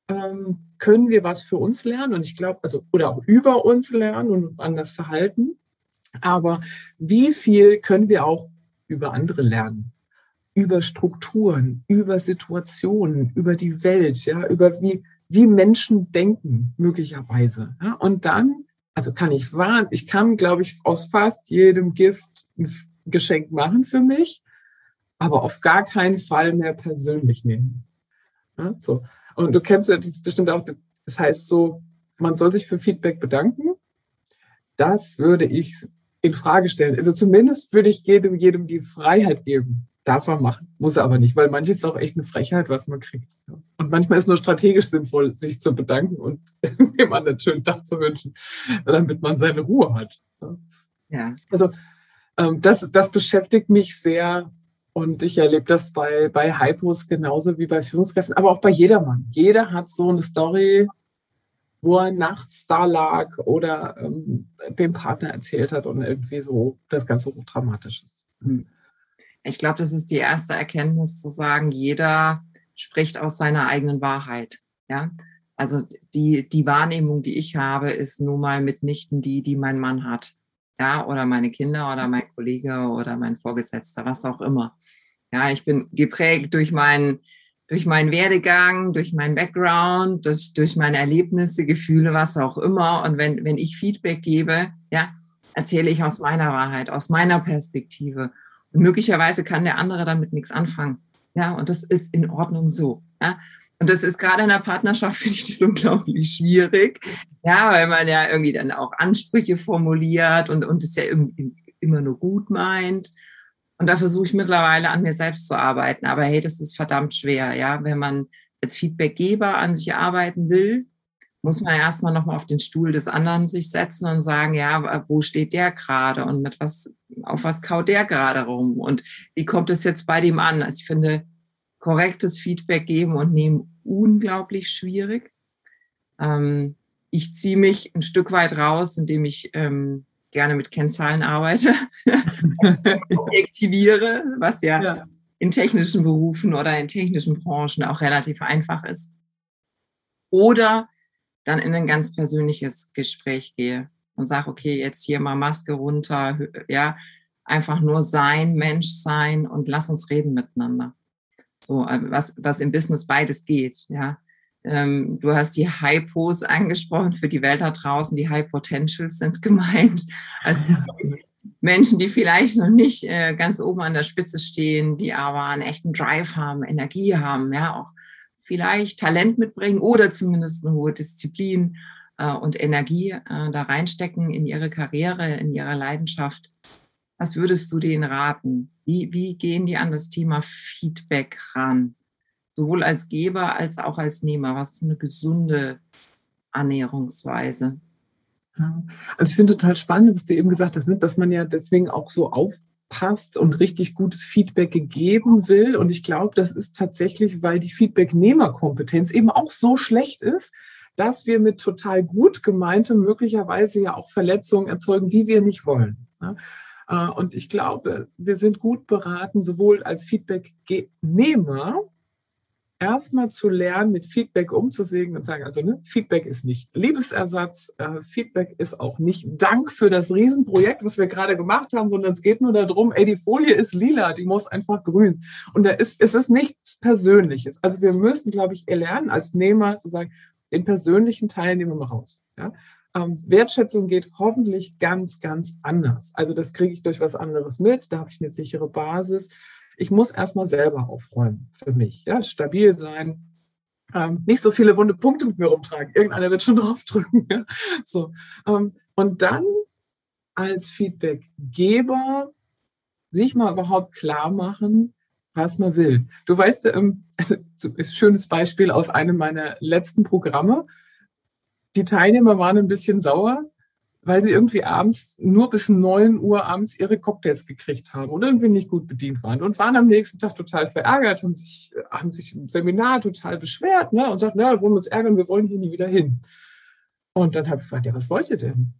ähm, 0.08 0.60
können 0.80 1.10
wir 1.10 1.24
was 1.24 1.44
für 1.44 1.58
uns 1.58 1.86
lernen? 1.86 2.16
Und 2.16 2.26
ich 2.26 2.36
glaube, 2.36 2.60
also, 2.64 2.84
oder 2.92 3.10
auch 3.12 3.24
über 3.28 3.64
uns 3.64 3.92
lernen 3.92 4.32
und 4.32 4.60
anders 4.60 4.92
verhalten. 4.92 5.60
Aber 6.20 6.62
wie 6.98 7.32
viel 7.32 7.78
können 7.80 8.10
wir 8.10 8.26
auch 8.26 8.50
über 8.88 9.14
andere 9.14 9.44
lernen? 9.44 9.94
Über 10.54 10.82
Strukturen, 10.82 11.84
über 11.88 12.20
Situationen, 12.20 13.32
über 13.36 13.56
die 13.56 13.84
Welt, 13.84 14.26
ja, 14.26 14.46
über 14.48 14.82
wie, 14.82 15.04
wie 15.30 15.48
Menschen 15.48 16.12
denken, 16.12 16.74
möglicherweise. 16.78 17.76
Ja? 17.82 17.94
Und 17.94 18.26
dann, 18.26 18.66
also 18.94 19.14
kann 19.14 19.32
ich 19.32 19.54
warnen, 19.54 19.88
ich 19.92 20.08
kann, 20.08 20.36
glaube 20.36 20.62
ich, 20.62 20.80
aus 20.84 21.06
fast 21.06 21.50
jedem 21.50 21.94
Gift 21.94 22.48
ein 22.58 22.72
Geschenk 23.06 23.52
machen 23.52 23.86
für 23.86 24.02
mich, 24.02 24.44
aber 25.20 25.44
auf 25.44 25.62
gar 25.62 25.84
keinen 25.84 26.20
Fall 26.20 26.54
mehr 26.54 26.74
persönlich 26.74 27.46
nehmen. 27.46 27.84
Ja? 28.58 28.76
So. 28.80 29.06
Und 29.36 29.54
du 29.54 29.62
kennst 29.62 29.90
ja 29.90 29.98
bestimmt 30.24 30.50
auch, 30.50 30.66
das 31.06 31.18
heißt 31.20 31.48
so, 31.48 31.82
man 32.18 32.36
soll 32.36 32.52
sich 32.52 32.68
für 32.68 32.78
Feedback 32.78 33.20
bedanken. 33.20 33.72
Das 34.76 35.18
würde 35.18 35.46
ich 35.46 35.88
in 36.22 36.34
Frage 36.34 36.70
stellen. 36.70 36.98
Also 36.98 37.14
zumindest 37.14 37.74
würde 37.74 37.90
ich 37.90 38.04
jedem, 38.04 38.36
jedem 38.36 38.68
die 38.68 38.82
Freiheit 38.82 39.46
geben, 39.46 39.88
Darf 40.12 40.28
er 40.28 40.42
machen, 40.42 40.68
muss 40.78 40.98
er 40.98 41.06
aber 41.06 41.20
nicht, 41.20 41.38
weil 41.38 41.50
manches 41.50 41.78
ist 41.78 41.86
auch 41.86 41.96
echt 41.96 42.18
eine 42.18 42.26
Frechheit, 42.26 42.68
was 42.68 42.88
man 42.88 43.00
kriegt. 43.00 43.32
Und 43.78 43.90
manchmal 43.92 44.20
ist 44.20 44.28
nur 44.28 44.36
strategisch 44.36 44.90
sinnvoll, 44.90 45.34
sich 45.34 45.62
zu 45.62 45.74
bedanken 45.74 46.16
und 46.16 46.42
jemandem 46.98 47.34
einen 47.34 47.40
schönen 47.40 47.64
Tag 47.64 47.88
zu 47.88 47.98
wünschen, 47.98 48.34
damit 48.86 49.22
man 49.22 49.38
seine 49.38 49.62
Ruhe 49.62 49.94
hat. 49.94 50.20
Ja. 51.08 51.34
Also 51.50 51.70
ähm, 52.38 52.60
das, 52.60 52.86
das 52.92 53.10
beschäftigt 53.10 53.70
mich 53.70 54.02
sehr 54.02 54.52
und 54.92 55.24
ich 55.24 55.38
erlebe 55.38 55.64
das 55.64 55.94
bei, 55.94 56.28
bei 56.28 56.60
Hypos 56.60 57.08
genauso 57.08 57.58
wie 57.58 57.68
bei 57.68 57.84
Führungskräften, 57.84 58.36
aber 58.36 58.52
auch 58.52 58.60
bei 58.60 58.70
jedermann. 58.70 59.28
Jeder 59.32 59.72
hat 59.72 59.90
so 59.90 60.10
eine 60.10 60.22
Story, 60.22 60.90
wo 61.82 62.00
er 62.00 62.12
nachts 62.12 62.68
da 62.68 62.84
lag 62.84 63.38
oder 63.38 63.96
ähm, 63.98 64.50
dem 64.68 64.92
Partner 64.92 65.30
erzählt 65.30 65.72
hat 65.72 65.86
und 65.86 66.02
irgendwie 66.02 66.42
so 66.42 66.78
das 66.90 67.06
Ganze 67.06 67.34
hochdramatisch 67.34 68.04
ist. 68.04 68.26
Hm. 68.42 68.68
Ich 69.44 69.58
glaube, 69.58 69.78
das 69.80 69.92
ist 69.92 70.12
die 70.12 70.18
erste 70.18 70.54
Erkenntnis 70.54 71.20
zu 71.20 71.30
sagen, 71.30 71.72
jeder 71.72 72.44
spricht 72.76 73.20
aus 73.20 73.38
seiner 73.38 73.68
eigenen 73.68 74.02
Wahrheit. 74.02 74.60
Ja, 74.88 75.12
also 75.56 75.80
die, 76.14 76.50
die 76.50 76.66
Wahrnehmung, 76.66 77.22
die 77.22 77.38
ich 77.38 77.56
habe, 77.56 77.92
ist 77.92 78.20
nun 78.20 78.42
mal 78.42 78.62
mitnichten 78.62 79.22
die, 79.22 79.44
die 79.44 79.56
mein 79.56 79.80
Mann 79.80 80.04
hat. 80.04 80.34
Ja, 80.80 81.06
oder 81.06 81.26
meine 81.26 81.52
Kinder 81.52 81.92
oder 81.92 82.08
mein 82.08 82.24
Kollege 82.34 82.88
oder 82.88 83.16
mein 83.16 83.38
Vorgesetzter, 83.38 84.04
was 84.04 84.26
auch 84.26 84.42
immer. 84.42 84.76
Ja, 85.32 85.52
ich 85.52 85.64
bin 85.64 85.88
geprägt 85.92 86.54
durch 86.54 86.72
meinen, 86.72 87.20
durch 87.68 87.86
meinen 87.86 88.12
Werdegang, 88.12 88.92
durch 88.92 89.14
meinen 89.14 89.36
Background, 89.36 90.26
durch, 90.26 90.54
durch 90.54 90.76
meine 90.76 90.98
Erlebnisse, 90.98 91.66
Gefühle, 91.66 92.14
was 92.14 92.36
auch 92.38 92.58
immer. 92.58 93.04
Und 93.04 93.18
wenn, 93.18 93.46
wenn 93.46 93.58
ich 93.58 93.78
Feedback 93.78 94.24
gebe, 94.24 94.74
ja, 94.92 95.14
erzähle 95.54 95.92
ich 95.92 96.04
aus 96.04 96.20
meiner 96.20 96.52
Wahrheit, 96.52 96.90
aus 96.90 97.10
meiner 97.10 97.40
Perspektive. 97.40 98.32
Möglicherweise 98.74 99.44
kann 99.44 99.64
der 99.64 99.78
andere 99.78 100.06
damit 100.06 100.34
nichts 100.34 100.52
anfangen. 100.52 101.00
Ja, 101.34 101.54
und 101.54 101.70
das 101.70 101.84
ist 101.84 102.14
in 102.14 102.30
Ordnung 102.30 102.70
so. 102.70 103.04
Ja. 103.22 103.40
Und 103.80 103.90
das 103.90 104.04
ist 104.04 104.18
gerade 104.18 104.44
in 104.44 104.50
der 104.50 104.60
Partnerschaft, 104.60 105.18
finde 105.22 105.38
ich 105.38 105.48
das 105.48 105.62
unglaublich 105.62 106.36
schwierig. 106.36 107.00
Ja, 107.44 107.72
weil 107.72 107.88
man 107.88 108.08
ja 108.08 108.30
irgendwie 108.30 108.54
dann 108.54 108.72
auch 108.72 108.92
Ansprüche 108.98 109.58
formuliert 109.58 110.50
und, 110.50 110.64
und 110.64 110.84
es 110.84 110.96
ja 110.96 111.04
immer 111.80 112.02
nur 112.02 112.20
gut 112.20 112.50
meint. 112.50 113.12
Und 113.78 113.88
da 113.88 113.98
versuche 113.98 114.26
ich 114.26 114.34
mittlerweile 114.34 114.92
an 114.92 115.02
mir 115.02 115.14
selbst 115.14 115.48
zu 115.48 115.56
arbeiten. 115.56 116.06
Aber 116.06 116.24
hey, 116.24 116.40
das 116.40 116.62
ist 116.62 116.76
verdammt 116.76 117.16
schwer, 117.16 117.56
ja, 117.56 117.84
wenn 117.84 117.98
man 117.98 118.28
als 118.62 118.78
Feedbackgeber 118.78 119.58
an 119.58 119.76
sich 119.76 119.96
arbeiten 119.96 120.50
will, 120.50 120.86
muss 121.42 121.62
man 121.62 121.80
erstmal 121.80 122.14
nochmal 122.14 122.36
auf 122.36 122.46
den 122.46 122.60
Stuhl 122.60 122.92
des 122.92 123.08
anderen 123.08 123.48
sich 123.48 123.72
setzen 123.72 124.06
und 124.06 124.22
sagen, 124.22 124.54
ja, 124.54 125.04
wo 125.08 125.22
steht 125.22 125.54
der 125.54 125.72
gerade 125.72 126.26
und 126.26 126.44
mit 126.44 126.60
was, 126.60 126.94
auf 127.24 127.44
was 127.44 127.62
kaut 127.62 127.88
der 127.88 128.06
gerade 128.06 128.46
rum 128.46 128.80
und 128.80 129.04
wie 129.36 129.46
kommt 129.46 129.70
es 129.70 129.84
jetzt 129.84 130.06
bei 130.06 130.22
dem 130.22 130.40
an? 130.40 130.62
Also 130.64 130.80
ich 130.80 130.86
finde, 130.86 131.26
korrektes 131.80 132.40
Feedback 132.40 132.86
geben 132.86 133.16
und 133.16 133.34
nehmen 133.34 133.80
unglaublich 133.84 134.70
schwierig. 134.70 135.32
Ähm, 136.20 136.76
ich 137.10 137.34
ziehe 137.34 137.58
mich 137.58 137.94
ein 137.96 138.04
Stück 138.04 138.32
weit 138.32 138.58
raus, 138.58 138.98
indem 138.98 139.26
ich 139.26 139.50
ähm, 139.54 140.06
gerne 140.32 140.56
mit 140.56 140.72
Kennzahlen 140.72 141.24
arbeite, 141.24 141.74
objektiviere, 143.10 144.24
was 144.40 144.62
ja, 144.62 144.82
ja 144.82 145.08
in 145.42 145.50
technischen 145.50 146.04
Berufen 146.04 146.54
oder 146.54 146.78
in 146.78 146.88
technischen 146.88 147.44
Branchen 147.44 147.84
auch 147.84 148.02
relativ 148.02 148.44
einfach 148.44 148.84
ist. 148.84 149.16
Oder 150.30 150.88
dann 151.46 151.58
in 151.58 151.74
ein 151.74 151.88
ganz 151.88 152.14
persönliches 152.14 152.94
Gespräch 152.94 153.56
gehe 153.58 153.90
und 154.22 154.28
sage, 154.28 154.50
okay, 154.50 154.80
jetzt 154.80 155.04
hier 155.04 155.20
mal 155.20 155.36
Maske 155.36 155.74
runter, 155.74 156.40
ja, 156.68 156.96
einfach 157.44 157.82
nur 157.82 158.04
sein, 158.04 158.54
Mensch 158.56 158.88
sein 158.88 159.46
und 159.46 159.68
lass 159.68 159.90
uns 159.90 160.10
reden 160.10 160.34
miteinander. 160.34 160.94
So, 161.60 161.86
äh, 161.86 162.00
was, 162.10 162.34
was 162.38 162.60
im 162.60 162.72
Business 162.72 163.06
beides 163.06 163.46
geht, 163.46 163.86
ja. 163.90 164.18
Ähm, 164.64 165.20
du 165.20 165.34
hast 165.34 165.58
die 165.58 165.68
Hypos 165.68 166.44
angesprochen 166.44 167.14
für 167.14 167.28
die 167.28 167.42
Welt 167.42 167.62
da 167.62 167.72
draußen, 167.72 168.16
die 168.16 168.30
High 168.30 168.50
Potentials 168.50 169.18
sind 169.18 169.42
gemeint. 169.42 170.06
Also 170.44 170.64
Menschen, 171.62 171.98
die 171.98 172.10
vielleicht 172.10 172.58
noch 172.58 172.70
nicht 172.70 173.04
äh, 173.04 173.34
ganz 173.36 173.60
oben 173.60 173.82
an 173.82 173.96
der 173.96 174.04
Spitze 174.04 174.38
stehen, 174.38 174.98
die 174.98 175.14
aber 175.14 175.44
einen 175.46 175.64
echten 175.64 175.94
Drive 175.94 176.36
haben, 176.36 176.64
Energie 176.64 177.16
haben, 177.16 177.52
ja, 177.54 177.76
auch 177.76 177.92
vielleicht 178.38 179.00
Talent 179.00 179.38
mitbringen 179.38 179.80
oder 179.80 180.12
zumindest 180.12 180.66
eine 180.66 180.76
hohe 180.76 180.94
Disziplin 180.94 181.78
und 182.30 182.62
Energie 182.62 183.12
äh, 183.12 183.52
da 183.52 183.64
reinstecken 183.64 184.32
in 184.32 184.46
ihre 184.46 184.70
Karriere, 184.70 185.36
in 185.36 185.54
ihre 185.54 185.76
Leidenschaft. 185.76 186.54
Was 187.18 187.36
würdest 187.36 187.72
du 187.72 187.80
denen 187.80 188.04
raten? 188.04 188.72
Wie, 188.86 189.14
wie 189.14 189.36
gehen 189.36 189.66
die 189.66 189.78
an 189.78 189.92
das 189.92 190.10
Thema 190.10 190.42
Feedback 190.42 191.38
ran? 191.54 191.96
Sowohl 192.56 192.84
als 192.84 193.10
Geber 193.10 193.56
als 193.56 193.78
auch 193.78 193.98
als 193.98 194.24
Nehmer. 194.24 194.56
Was 194.56 194.74
ist 194.74 194.84
eine 194.84 194.96
gesunde 194.96 195.80
Annäherungsweise? 196.52 197.80
Also 199.18 199.32
ich 199.32 199.36
finde 199.36 199.56
total 199.56 199.76
spannend, 199.76 200.16
was 200.16 200.26
du 200.26 200.34
eben 200.34 200.50
gesagt 200.50 200.76
hast, 200.76 200.88
ne, 200.88 200.98
dass 200.98 201.18
man 201.18 201.32
ja 201.32 201.46
deswegen 201.46 201.90
auch 201.90 202.10
so 202.10 202.32
aufpasst 202.32 203.38
und 203.38 203.60
richtig 203.60 203.94
gutes 203.94 204.24
Feedback 204.24 204.72
gegeben 204.72 205.48
will. 205.48 205.76
Und 205.76 205.90
ich 205.90 206.04
glaube, 206.04 206.36
das 206.36 206.52
ist 206.52 206.76
tatsächlich, 206.76 207.42
weil 207.42 207.60
die 207.60 207.72
Feedbacknehmerkompetenz 207.72 209.12
eben 209.12 209.30
auch 209.30 209.50
so 209.50 209.78
schlecht 209.78 210.22
ist, 210.22 210.54
dass 210.96 211.26
wir 211.26 211.40
mit 211.40 211.60
total 211.60 212.04
gut 212.04 212.44
gemeintem 212.44 213.00
möglicherweise 213.00 213.82
ja 213.82 213.96
auch 213.96 214.10
Verletzungen 214.10 214.68
erzeugen, 214.68 215.10
die 215.10 215.28
wir 215.28 215.42
nicht 215.42 215.66
wollen. 215.66 216.08
Ne? 216.20 216.36
Äh, 216.88 217.08
und 217.10 217.34
ich 217.34 217.50
glaube, 217.50 218.10
wir 218.18 218.36
sind 218.36 218.60
gut 218.60 218.88
beraten, 218.88 219.42
sowohl 219.42 219.84
als 219.84 220.04
Feedbacknehmer 220.04 221.82
erstmal 222.82 223.30
zu 223.30 223.48
lernen, 223.48 223.92
mit 223.92 224.08
Feedback 224.08 224.52
umzusehen 224.52 225.16
und 225.16 225.24
sagen, 225.24 225.44
also 225.44 225.62
ne, 225.62 225.80
Feedback 225.84 226.26
ist 226.26 226.44
nicht 226.44 226.68
Liebesersatz, 226.74 227.72
äh, 227.78 228.02
Feedback 228.02 228.56
ist 228.58 228.80
auch 228.80 228.98
nicht 228.98 229.28
Dank 229.28 229.72
für 229.72 229.92
das 229.92 230.12
Riesenprojekt, 230.12 230.84
was 230.84 230.98
wir 230.98 231.06
gerade 231.06 231.38
gemacht 231.38 231.74
haben, 231.74 231.90
sondern 231.90 232.14
es 232.14 232.22
geht 232.22 232.42
nur 232.42 232.54
darum, 232.54 232.92
ey, 232.92 233.06
die 233.06 233.18
Folie 233.18 233.54
ist 233.54 233.76
lila, 233.76 234.14
die 234.14 234.26
muss 234.26 234.48
einfach 234.48 234.84
grün. 234.84 235.24
Und 235.54 235.64
da 235.64 235.70
ist, 235.70 236.02
es 236.02 236.16
ist 236.16 236.30
nichts 236.30 236.80
Persönliches. 236.80 237.60
Also 237.62 237.82
wir 237.82 237.94
müssen, 237.94 238.32
glaube 238.32 238.56
ich, 238.56 238.66
lernen, 238.68 239.12
als 239.12 239.36
Nehmer 239.36 239.80
zu 239.80 239.90
sagen, 239.90 240.12
den 240.52 240.66
persönlichen 240.66 241.28
Teil 241.28 241.56
nehmen 241.56 241.72
wir 241.72 241.76
mal 241.76 241.86
raus. 241.86 242.22
Ja? 242.38 242.54
Ähm, 242.96 243.22
Wertschätzung 243.26 243.88
geht 243.88 244.12
hoffentlich 244.20 244.78
ganz, 244.80 245.20
ganz 245.20 245.56
anders. 245.62 246.12
Also 246.14 246.34
das 246.34 246.54
kriege 246.54 246.74
ich 246.74 246.84
durch 246.84 247.00
was 247.00 247.16
anderes 247.16 247.60
mit, 247.60 247.92
da 247.92 248.00
habe 248.00 248.10
ich 248.10 248.22
eine 248.22 248.32
sichere 248.32 248.68
Basis 248.68 249.30
ich 249.82 249.90
muss 249.90 250.12
erstmal 250.12 250.48
selber 250.48 250.90
aufräumen 250.90 251.50
für 251.54 251.72
mich. 251.72 252.06
Ja, 252.06 252.22
stabil 252.22 252.78
sein, 252.78 253.24
ähm, 253.94 254.24
nicht 254.28 254.42
so 254.42 254.52
viele 254.52 254.78
wunde 254.78 254.94
Punkte 254.94 255.26
mit 255.26 255.40
mir 255.40 255.48
rumtragen. 255.48 255.94
Irgendeiner 255.96 256.30
wird 256.30 256.44
schon 256.44 256.56
draufdrücken. 256.56 257.28
Ja? 257.30 257.46
So. 257.84 258.14
Ähm, 258.46 258.76
und 258.96 259.24
dann 259.24 259.44
als 260.36 260.70
Feedbackgeber 260.70 262.32
sich 263.10 263.34
mal 263.34 263.52
überhaupt 263.52 263.96
klar 263.96 264.30
machen, 264.32 264.94
was 265.34 265.58
man 265.58 265.76
will. 265.76 266.06
Du 266.26 266.38
weißt, 266.38 266.66
ähm, 266.66 267.04
also, 267.18 267.36
ein 267.36 267.86
schönes 267.86 268.28
Beispiel 268.28 268.72
aus 268.72 268.90
einem 268.90 269.18
meiner 269.18 269.58
letzten 269.60 270.04
Programme. 270.04 270.66
Die 271.76 271.86
Teilnehmer 271.86 272.38
waren 272.38 272.58
ein 272.58 272.68
bisschen 272.68 273.00
sauer, 273.00 273.46
weil 274.02 274.22
sie 274.22 274.32
irgendwie 274.32 274.64
abends 274.64 275.16
nur 275.20 275.50
bis 275.50 275.70
9 275.70 276.20
Uhr 276.20 276.46
abends 276.46 276.78
ihre 276.78 277.00
Cocktails 277.00 277.46
gekriegt 277.46 277.94
haben 277.94 278.10
und 278.10 278.24
irgendwie 278.24 278.50
nicht 278.50 278.68
gut 278.68 278.88
bedient 278.88 279.24
waren 279.24 279.42
und 279.42 279.58
waren 279.60 279.76
am 279.76 279.88
nächsten 279.88 280.18
Tag 280.20 280.36
total 280.36 280.68
verärgert 280.68 281.24
und 281.24 281.38
sich, 281.38 281.72
haben 281.90 282.12
sich 282.12 282.36
im 282.36 282.50
Seminar 282.50 283.02
total 283.02 283.38
beschwert 283.38 283.94
ne, 283.94 284.10
und 284.10 284.20
sagten, 284.20 284.40
wir 284.40 284.62
wollen 284.62 284.74
uns 284.74 284.88
ärgern, 284.88 285.18
wir 285.18 285.28
wollen 285.28 285.48
hier 285.48 285.60
nie 285.60 285.72
wieder 285.72 285.88
hin. 285.88 286.20
Und 287.14 287.36
dann 287.36 287.48
habe 287.48 287.58
ich 287.58 287.64
gefragt, 287.64 287.86
ja, 287.86 287.94
was 287.94 288.10
wollt 288.10 288.30
ihr 288.30 288.38
denn? 288.38 288.74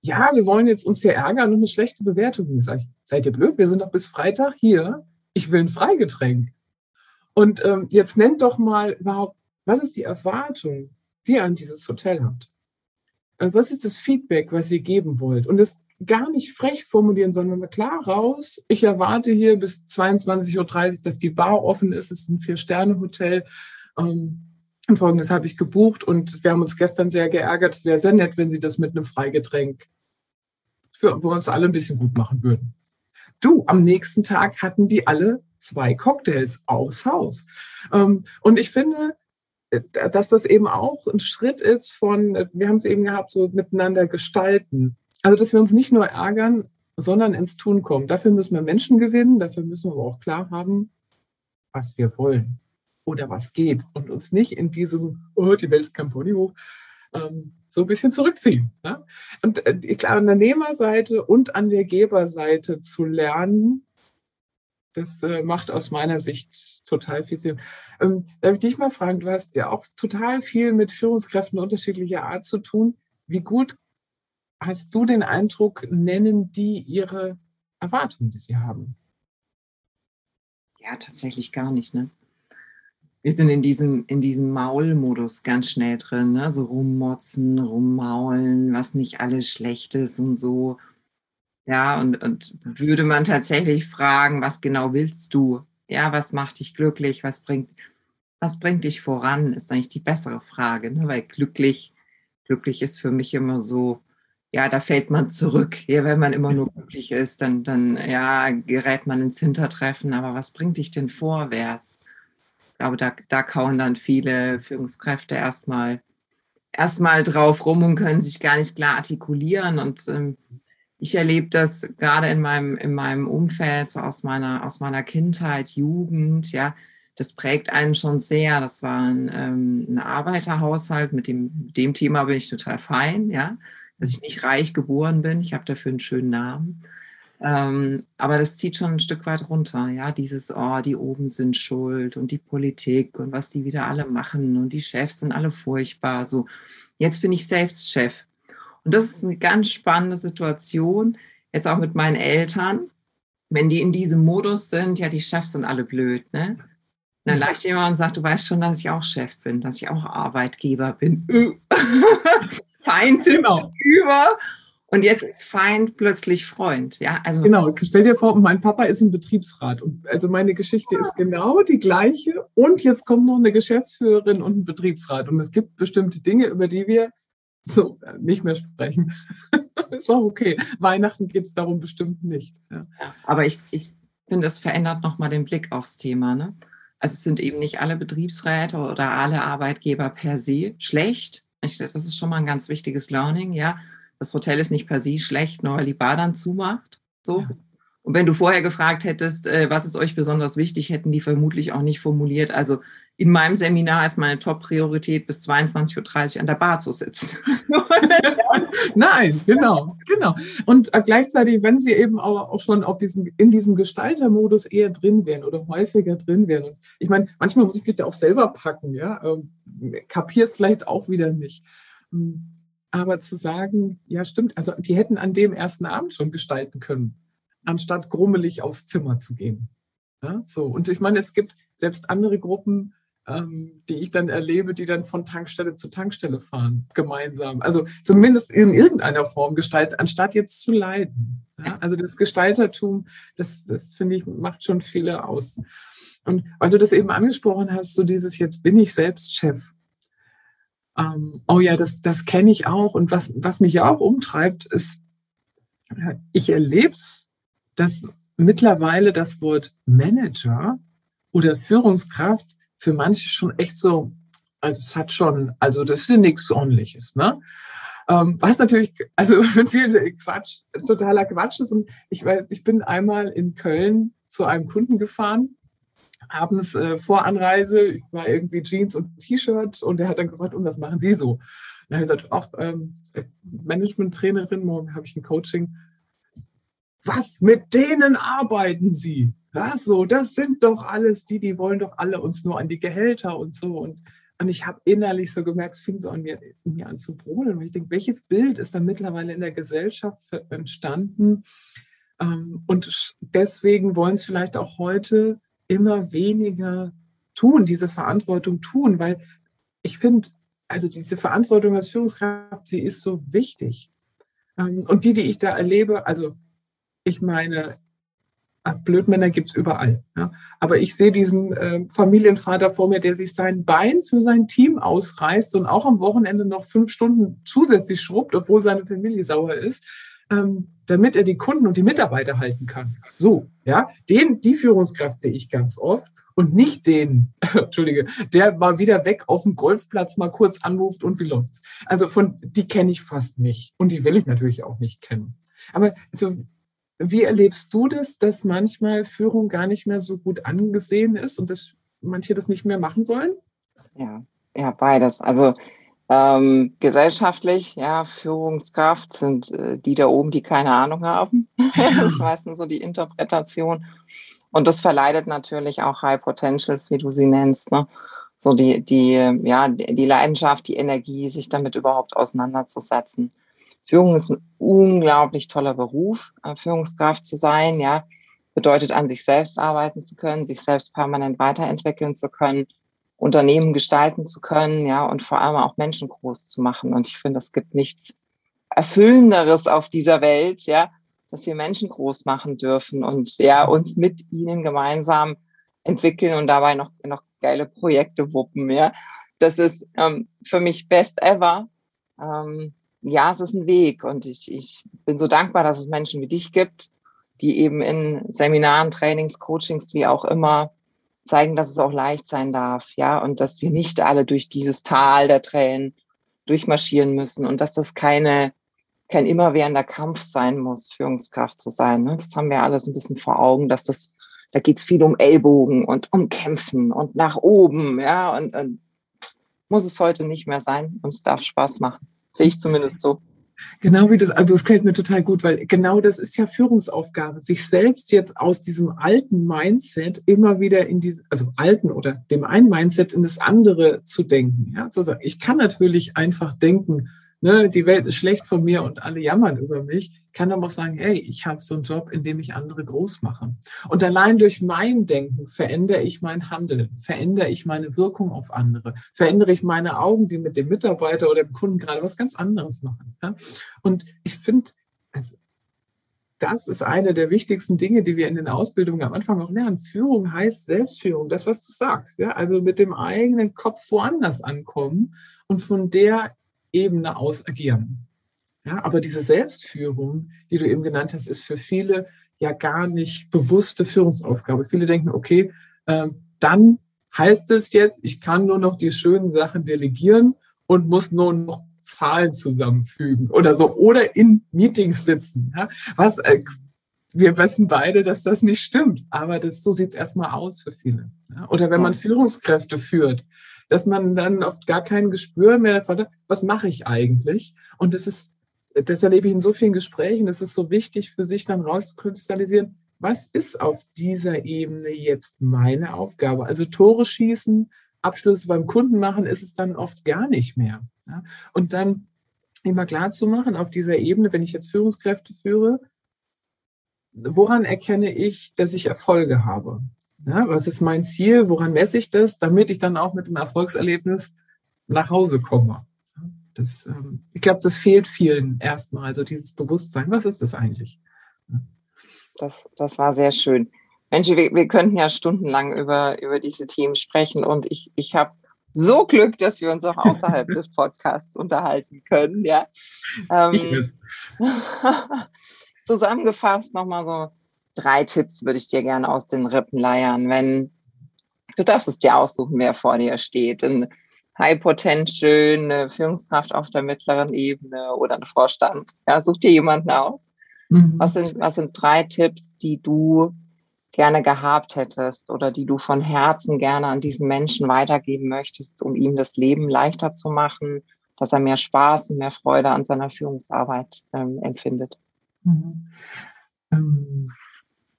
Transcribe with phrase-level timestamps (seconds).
[0.00, 2.56] Ja, wir wollen jetzt uns hier ärgern und eine schlechte Bewertung.
[2.56, 3.58] Ich sage, seid ihr blöd?
[3.58, 5.04] Wir sind doch bis Freitag hier.
[5.38, 6.48] Ich will ein Freigetränk.
[7.32, 10.90] Und ähm, jetzt nennt doch mal überhaupt, was ist die Erwartung,
[11.26, 12.50] die ihr an dieses Hotel habt?
[13.38, 15.46] Äh, was ist das Feedback, was ihr geben wollt?
[15.46, 18.60] Und das gar nicht frech formulieren, sondern klar raus.
[18.66, 22.10] Ich erwarte hier bis 22.30 Uhr, dass die Bar offen ist.
[22.10, 23.44] Es ist ein Vier-Sterne-Hotel.
[23.96, 24.40] Ähm,
[24.88, 27.76] und folgendes habe ich gebucht und wir haben uns gestern sehr geärgert.
[27.76, 29.86] Es wäre sehr nett, wenn Sie das mit einem Freigetränk
[30.90, 32.74] für wo uns alle ein bisschen gut machen würden.
[33.40, 37.46] Du, am nächsten Tag hatten die alle zwei Cocktails aus Haus.
[37.92, 39.16] Ähm, und ich finde,
[39.70, 43.30] äh, dass das eben auch ein Schritt ist von, äh, wir haben es eben gehabt,
[43.30, 44.96] so miteinander gestalten.
[45.22, 48.08] Also, dass wir uns nicht nur ärgern, sondern ins Tun kommen.
[48.08, 50.90] Dafür müssen wir Menschen gewinnen, dafür müssen wir aber auch klar haben,
[51.72, 52.60] was wir wollen
[53.04, 56.52] oder was geht und uns nicht in diesem, oh, die Welt ist kein Ponyhof,
[57.14, 58.70] ähm, so ein bisschen zurückziehen.
[58.82, 59.04] Ne?
[59.42, 63.86] Und äh, klar, an der Nehmerseite und an der Geberseite zu lernen,
[64.94, 67.60] das äh, macht aus meiner Sicht total viel Sinn.
[68.00, 72.24] Ähm, darf ich dich mal fragen, du hast ja auch total viel mit Führungskräften unterschiedlicher
[72.24, 72.96] Art zu tun.
[73.26, 73.76] Wie gut
[74.60, 77.38] hast du den Eindruck, nennen die ihre
[77.80, 78.96] Erwartungen, die sie haben?
[80.80, 81.94] Ja, tatsächlich gar nicht.
[81.94, 82.10] Ne?
[83.22, 86.52] Wir sind in diesem, in diesem Maulmodus ganz schnell drin, ne?
[86.52, 90.78] so rummotzen, rummaulen, was nicht alles schlecht ist und so.
[91.66, 95.66] Ja, und, und würde man tatsächlich fragen, was genau willst du?
[95.88, 97.24] Ja, was macht dich glücklich?
[97.24, 97.70] Was bringt,
[98.40, 99.52] was bringt dich voran?
[99.52, 101.08] Ist eigentlich die bessere Frage, ne?
[101.08, 101.94] weil glücklich,
[102.44, 104.02] glücklich ist für mich immer so,
[104.52, 105.86] ja, da fällt man zurück.
[105.88, 110.14] Ja, wenn man immer nur glücklich ist, dann, dann ja, gerät man ins Hintertreffen.
[110.14, 111.98] Aber was bringt dich denn vorwärts?
[112.78, 116.00] Ich glaube, da, da kauen dann viele Führungskräfte erstmal
[116.72, 119.80] erstmal drauf rum und können sich gar nicht klar artikulieren.
[119.80, 120.36] Und ähm,
[120.98, 125.70] ich erlebe das gerade in meinem, in meinem Umfeld, so aus meiner, aus meiner Kindheit,
[125.70, 126.76] Jugend, ja,
[127.16, 128.60] das prägt einen schon sehr.
[128.60, 133.58] Das war ein, ähm, ein Arbeiterhaushalt, mit dem, dem Thema bin ich total fein, ja,
[133.98, 135.40] dass ich nicht reich geboren bin.
[135.40, 136.82] Ich habe dafür einen schönen Namen.
[137.40, 141.56] Ähm, aber das zieht schon ein Stück weit runter, ja, dieses, oh, die oben sind
[141.56, 145.52] schuld und die Politik und was die wieder alle machen und die Chefs sind alle
[145.52, 146.24] furchtbar.
[146.24, 146.46] So,
[146.98, 148.24] jetzt bin ich selbst Chef
[148.84, 151.16] und das ist eine ganz spannende Situation,
[151.52, 152.90] jetzt auch mit meinen Eltern,
[153.50, 156.56] wenn die in diesem Modus sind, ja, die Chefs sind alle blöd, ne?
[156.58, 157.40] Und dann mhm.
[157.40, 160.04] lacht jemand und sagt, du weißt schon, dass ich auch Chef bin, dass ich auch
[160.04, 161.26] Arbeitgeber bin.
[162.80, 163.72] Feind sind genau.
[163.78, 164.38] über.
[164.90, 166.98] Und jetzt ist Feind plötzlich Freund.
[166.98, 167.74] Ja, also genau.
[167.82, 169.82] Stell dir vor, mein Papa ist im Betriebsrat.
[169.82, 172.46] Und also meine Geschichte ist genau die gleiche.
[172.54, 175.28] Und jetzt kommt noch eine Geschäftsführerin und ein Betriebsrat.
[175.28, 177.10] Und es gibt bestimmte Dinge, über die wir
[177.64, 179.12] so äh, nicht mehr sprechen.
[179.90, 180.58] ist auch okay.
[180.78, 182.56] Weihnachten geht es darum bestimmt nicht.
[182.70, 182.86] Ja.
[183.24, 183.94] Aber ich, ich
[184.26, 186.34] finde, es verändert nochmal den Blick aufs Thema.
[186.34, 186.56] Ne?
[186.98, 191.44] Also es sind eben nicht alle Betriebsräte oder alle Arbeitgeber per se schlecht.
[191.60, 193.52] Ich, das ist schon mal ein ganz wichtiges Learning.
[193.52, 193.78] Ja,
[194.18, 197.00] das Hotel ist nicht per se schlecht, nur weil die Bar dann zumacht.
[197.22, 197.40] So.
[197.40, 197.48] Ja.
[198.02, 201.72] Und wenn du vorher gefragt hättest, äh, was ist euch besonders wichtig, hätten die vermutlich
[201.72, 202.50] auch nicht formuliert.
[202.50, 202.80] Also
[203.18, 207.36] in meinem Seminar ist meine Top-Priorität, bis 22.30 Uhr an der Bar zu sitzen.
[208.94, 210.34] Nein, genau, genau.
[210.64, 214.88] Und äh, gleichzeitig, wenn sie eben auch, auch schon auf diesem, in diesem Gestaltermodus eher
[214.90, 216.64] drin wären oder häufiger drin wären.
[216.64, 219.20] Und ich meine, manchmal muss ich mich da auch selber packen, ja.
[219.22, 219.50] Ähm,
[220.08, 221.62] Kapier es vielleicht auch wieder nicht.
[222.10, 222.57] Hm,
[222.90, 227.16] aber zu sagen, ja, stimmt, also die hätten an dem ersten Abend schon gestalten können
[227.68, 229.68] anstatt grummelig aufs Zimmer zu gehen.
[230.22, 230.64] Ja, so.
[230.64, 232.94] Und ich meine, es gibt selbst andere Gruppen,
[233.26, 237.60] ähm, die ich dann erlebe, die dann von Tankstelle zu Tankstelle fahren, gemeinsam.
[237.60, 241.46] Also zumindest in irgendeiner Form gestalten, anstatt jetzt zu leiden.
[241.64, 245.60] Ja, also das Gestaltertum, das, das finde ich, macht schon viele aus.
[246.24, 249.72] Und weil du das eben angesprochen hast, so dieses jetzt bin ich selbst Chef.
[250.98, 252.94] Ähm, oh ja, das, das kenne ich auch.
[252.94, 254.98] Und was, was mich ja auch umtreibt, ist,
[256.32, 257.28] ich erlebe es
[257.78, 258.02] dass
[258.36, 260.78] mittlerweile das Wort Manager
[261.32, 264.12] oder Führungskraft für manche schon echt so,
[264.60, 267.40] also es hat schon, also das ist ja nichts ordentliches, ne?
[268.08, 271.72] Ähm, was natürlich, also mit viel Quatsch, totaler Quatsch ist.
[271.72, 275.56] Und ich, ich bin einmal in Köln zu einem Kunden gefahren,
[276.28, 280.64] abends äh, vor Anreise, war irgendwie Jeans und T-Shirt und er hat dann gefragt, und
[280.64, 281.32] was machen Sie so?
[281.32, 281.40] Und
[281.88, 282.96] dann habe ich gesagt, auch ähm,
[283.42, 285.74] Management-Trainerin, morgen habe ich ein Coaching
[287.08, 289.32] was, mit denen arbeiten Sie?
[289.54, 292.78] Ja, so, das sind doch alles die, die wollen doch alle uns nur an die
[292.78, 293.78] Gehälter und so.
[293.78, 294.02] Und,
[294.38, 297.56] und ich habe innerlich so gemerkt, es fing so an mir, mir an zu brodeln.
[297.56, 301.44] Und ich denke, welches Bild ist da mittlerweile in der Gesellschaft entstanden?
[302.20, 306.92] Ähm, und deswegen wollen es vielleicht auch heute immer weniger
[307.34, 309.20] tun, diese Verantwortung tun, weil
[309.82, 310.28] ich finde,
[310.66, 313.90] also diese Verantwortung als Führungskraft, sie ist so wichtig.
[314.58, 316.34] Ähm, und die, die ich da erlebe, also
[317.04, 317.78] ich meine,
[318.74, 320.02] Blödmänner gibt es überall.
[320.16, 320.32] Ja.
[320.60, 324.78] Aber ich sehe diesen äh, Familienvater vor mir, der sich sein Bein für sein Team
[324.78, 329.84] ausreißt und auch am Wochenende noch fünf Stunden zusätzlich schrubbt, obwohl seine Familie sauer ist,
[330.30, 332.96] ähm, damit er die Kunden und die Mitarbeiter halten kann.
[333.14, 338.78] So, ja, den, die Führungskraft sehe ich ganz oft und nicht den, Entschuldige, der mal
[338.78, 341.62] wieder weg auf dem Golfplatz mal kurz anruft und wie läuft's.
[341.86, 345.34] Also von, die kenne ich fast nicht und die will ich natürlich auch nicht kennen.
[345.72, 346.36] Aber also,
[346.98, 351.50] wie erlebst du das, dass manchmal Führung gar nicht mehr so gut angesehen ist und
[351.50, 353.34] dass manche das nicht mehr machen wollen?
[353.94, 354.24] Ja,
[354.56, 355.20] ja, beides.
[355.20, 355.54] Also
[356.10, 361.48] ähm, gesellschaftlich, ja, Führungskraft sind äh, die da oben, die keine Ahnung haben.
[361.76, 363.84] das ist meistens so die Interpretation.
[364.50, 367.70] Und das verleidet natürlich auch High Potentials, wie du sie nennst.
[367.70, 367.86] Ne?
[368.38, 373.32] So die, die, ja, die Leidenschaft, die Energie, sich damit überhaupt auseinanderzusetzen.
[373.84, 378.04] Führung ist ein unglaublich toller Beruf, äh, Führungskraft zu sein, ja.
[378.54, 382.66] Bedeutet, an sich selbst arbeiten zu können, sich selbst permanent weiterentwickeln zu können,
[383.18, 386.94] Unternehmen gestalten zu können, ja, und vor allem auch Menschen groß zu machen.
[386.94, 388.14] Und ich finde, es gibt nichts
[388.70, 390.90] Erfüllenderes auf dieser Welt, ja,
[391.28, 395.36] dass wir Menschen groß machen dürfen und ja, uns mit ihnen gemeinsam
[395.82, 398.92] entwickeln und dabei noch, noch geile Projekte wuppen, ja.
[399.40, 401.68] Das ist ähm, für mich best ever.
[402.20, 406.20] Ähm, ja, es ist ein Weg und ich, ich bin so dankbar, dass es Menschen
[406.20, 406.90] wie dich gibt,
[407.40, 410.72] die eben in Seminaren, Trainings, Coachings, wie auch immer,
[411.28, 414.82] zeigen, dass es auch leicht sein darf, ja, und dass wir nicht alle durch dieses
[414.82, 415.94] Tal der Tränen
[416.46, 418.52] durchmarschieren müssen und dass das keine,
[419.08, 422.04] kein immerwährender Kampf sein muss, Führungskraft zu sein.
[422.04, 422.16] Ne?
[422.16, 424.14] Das haben wir alles ein bisschen vor Augen, dass das,
[424.52, 428.80] da geht es viel um Ellbogen und um Kämpfen und nach oben, ja, und, und
[429.68, 432.08] muss es heute nicht mehr sein und es darf Spaß machen.
[432.32, 433.20] Sehe ich zumindest so.
[433.80, 437.40] Genau wie das, also das gefällt mir total gut, weil genau das ist ja Führungsaufgabe,
[437.44, 442.44] sich selbst jetzt aus diesem alten Mindset immer wieder in diese, also alten oder dem
[442.44, 444.74] einen Mindset in das andere zu denken.
[444.76, 447.08] Ja, zu sagen, ich kann natürlich einfach denken,
[447.40, 450.70] ne, die Welt ist schlecht von mir und alle jammern über mich, kann aber auch
[450.70, 453.54] sagen, hey, ich habe so einen Job, in dem ich andere groß mache.
[453.88, 458.94] Und allein durch mein Denken verändere ich mein Handeln, verändere ich meine Wirkung auf andere,
[459.14, 462.82] verändere ich meine Augen, die mit dem Mitarbeiter oder dem Kunden gerade was ganz anderes
[462.82, 463.16] machen.
[463.22, 463.34] Ja?
[463.82, 464.70] Und ich finde,
[465.12, 465.36] also
[466.38, 469.80] das ist eine der wichtigsten Dinge, die wir in den Ausbildungen am Anfang auch lernen.
[469.80, 472.18] Führung heißt Selbstführung, das, was du sagst.
[472.18, 472.30] Ja?
[472.30, 475.14] Also mit dem eigenen Kopf woanders ankommen
[475.48, 476.36] und von der
[476.72, 478.06] Ebene aus agieren.
[478.64, 482.06] Ja, aber diese Selbstführung, die du eben genannt hast, ist für viele
[482.38, 484.66] ja gar nicht bewusste Führungsaufgabe.
[484.66, 485.52] Viele denken, okay,
[485.86, 486.78] äh, dann
[487.16, 490.34] heißt es jetzt, ich kann nur noch die schönen Sachen delegieren
[490.66, 495.52] und muss nur noch Zahlen zusammenfügen oder so oder in Meetings sitzen.
[495.56, 496.42] Ja, was äh,
[497.12, 499.04] wir wissen beide, dass das nicht stimmt.
[499.10, 501.10] Aber das, so sieht es erstmal aus für viele.
[501.34, 501.48] Ja?
[501.48, 503.24] Oder wenn man Führungskräfte führt,
[503.68, 507.54] dass man dann oft gar kein Gespür mehr davon hat, was mache ich eigentlich?
[507.76, 508.32] Und das ist,
[508.74, 512.78] das erlebe ich in so vielen Gesprächen, es ist so wichtig für sich dann rauszukristallisieren,
[512.98, 516.46] was ist auf dieser Ebene jetzt meine Aufgabe?
[516.46, 517.70] Also Tore schießen,
[518.02, 520.82] Abschlüsse beim Kunden machen, ist es dann oft gar nicht mehr.
[521.52, 522.06] Und dann
[522.64, 525.80] immer klar zu machen, auf dieser Ebene, wenn ich jetzt Führungskräfte führe,
[527.12, 529.80] woran erkenne ich, dass ich Erfolge habe?
[530.26, 531.48] Ja, was ist mein Ziel?
[531.48, 534.34] Woran messe ich das, damit ich dann auch mit dem Erfolgserlebnis
[534.86, 535.86] nach Hause komme?
[536.54, 540.10] Das, ähm, ich glaube, das fehlt vielen erstmal, also dieses Bewusstsein.
[540.10, 540.98] Was ist das eigentlich?
[542.36, 543.70] Das, das war sehr schön.
[544.10, 548.32] Mensch, wir, wir könnten ja stundenlang über, über diese Themen sprechen und ich, ich habe
[548.72, 552.44] so Glück, dass wir uns auch außerhalb des Podcasts unterhalten können.
[552.44, 552.66] Ja.
[553.30, 553.90] Ähm,
[555.84, 557.37] zusammengefasst nochmal so
[557.78, 560.28] drei Tipps würde ich dir gerne aus den Rippen leiern.
[560.28, 560.70] Wenn
[561.56, 563.62] du darfst es dir aussuchen, wer vor dir steht.
[563.64, 563.88] Ein
[564.38, 568.92] High Potential, eine Führungskraft auf der mittleren Ebene oder ein Vorstand.
[569.06, 570.24] Ja, such dir jemanden aus.
[570.68, 570.94] Mhm.
[570.98, 573.34] Was, sind, was sind drei Tipps, die du
[573.90, 578.94] gerne gehabt hättest oder die du von Herzen gerne an diesen Menschen weitergeben möchtest, um
[578.94, 580.82] ihm das Leben leichter zu machen,
[581.16, 585.00] dass er mehr Spaß und mehr Freude an seiner Führungsarbeit ähm, empfindet?
[585.42, 585.88] Mhm.
[586.70, 587.32] Ähm,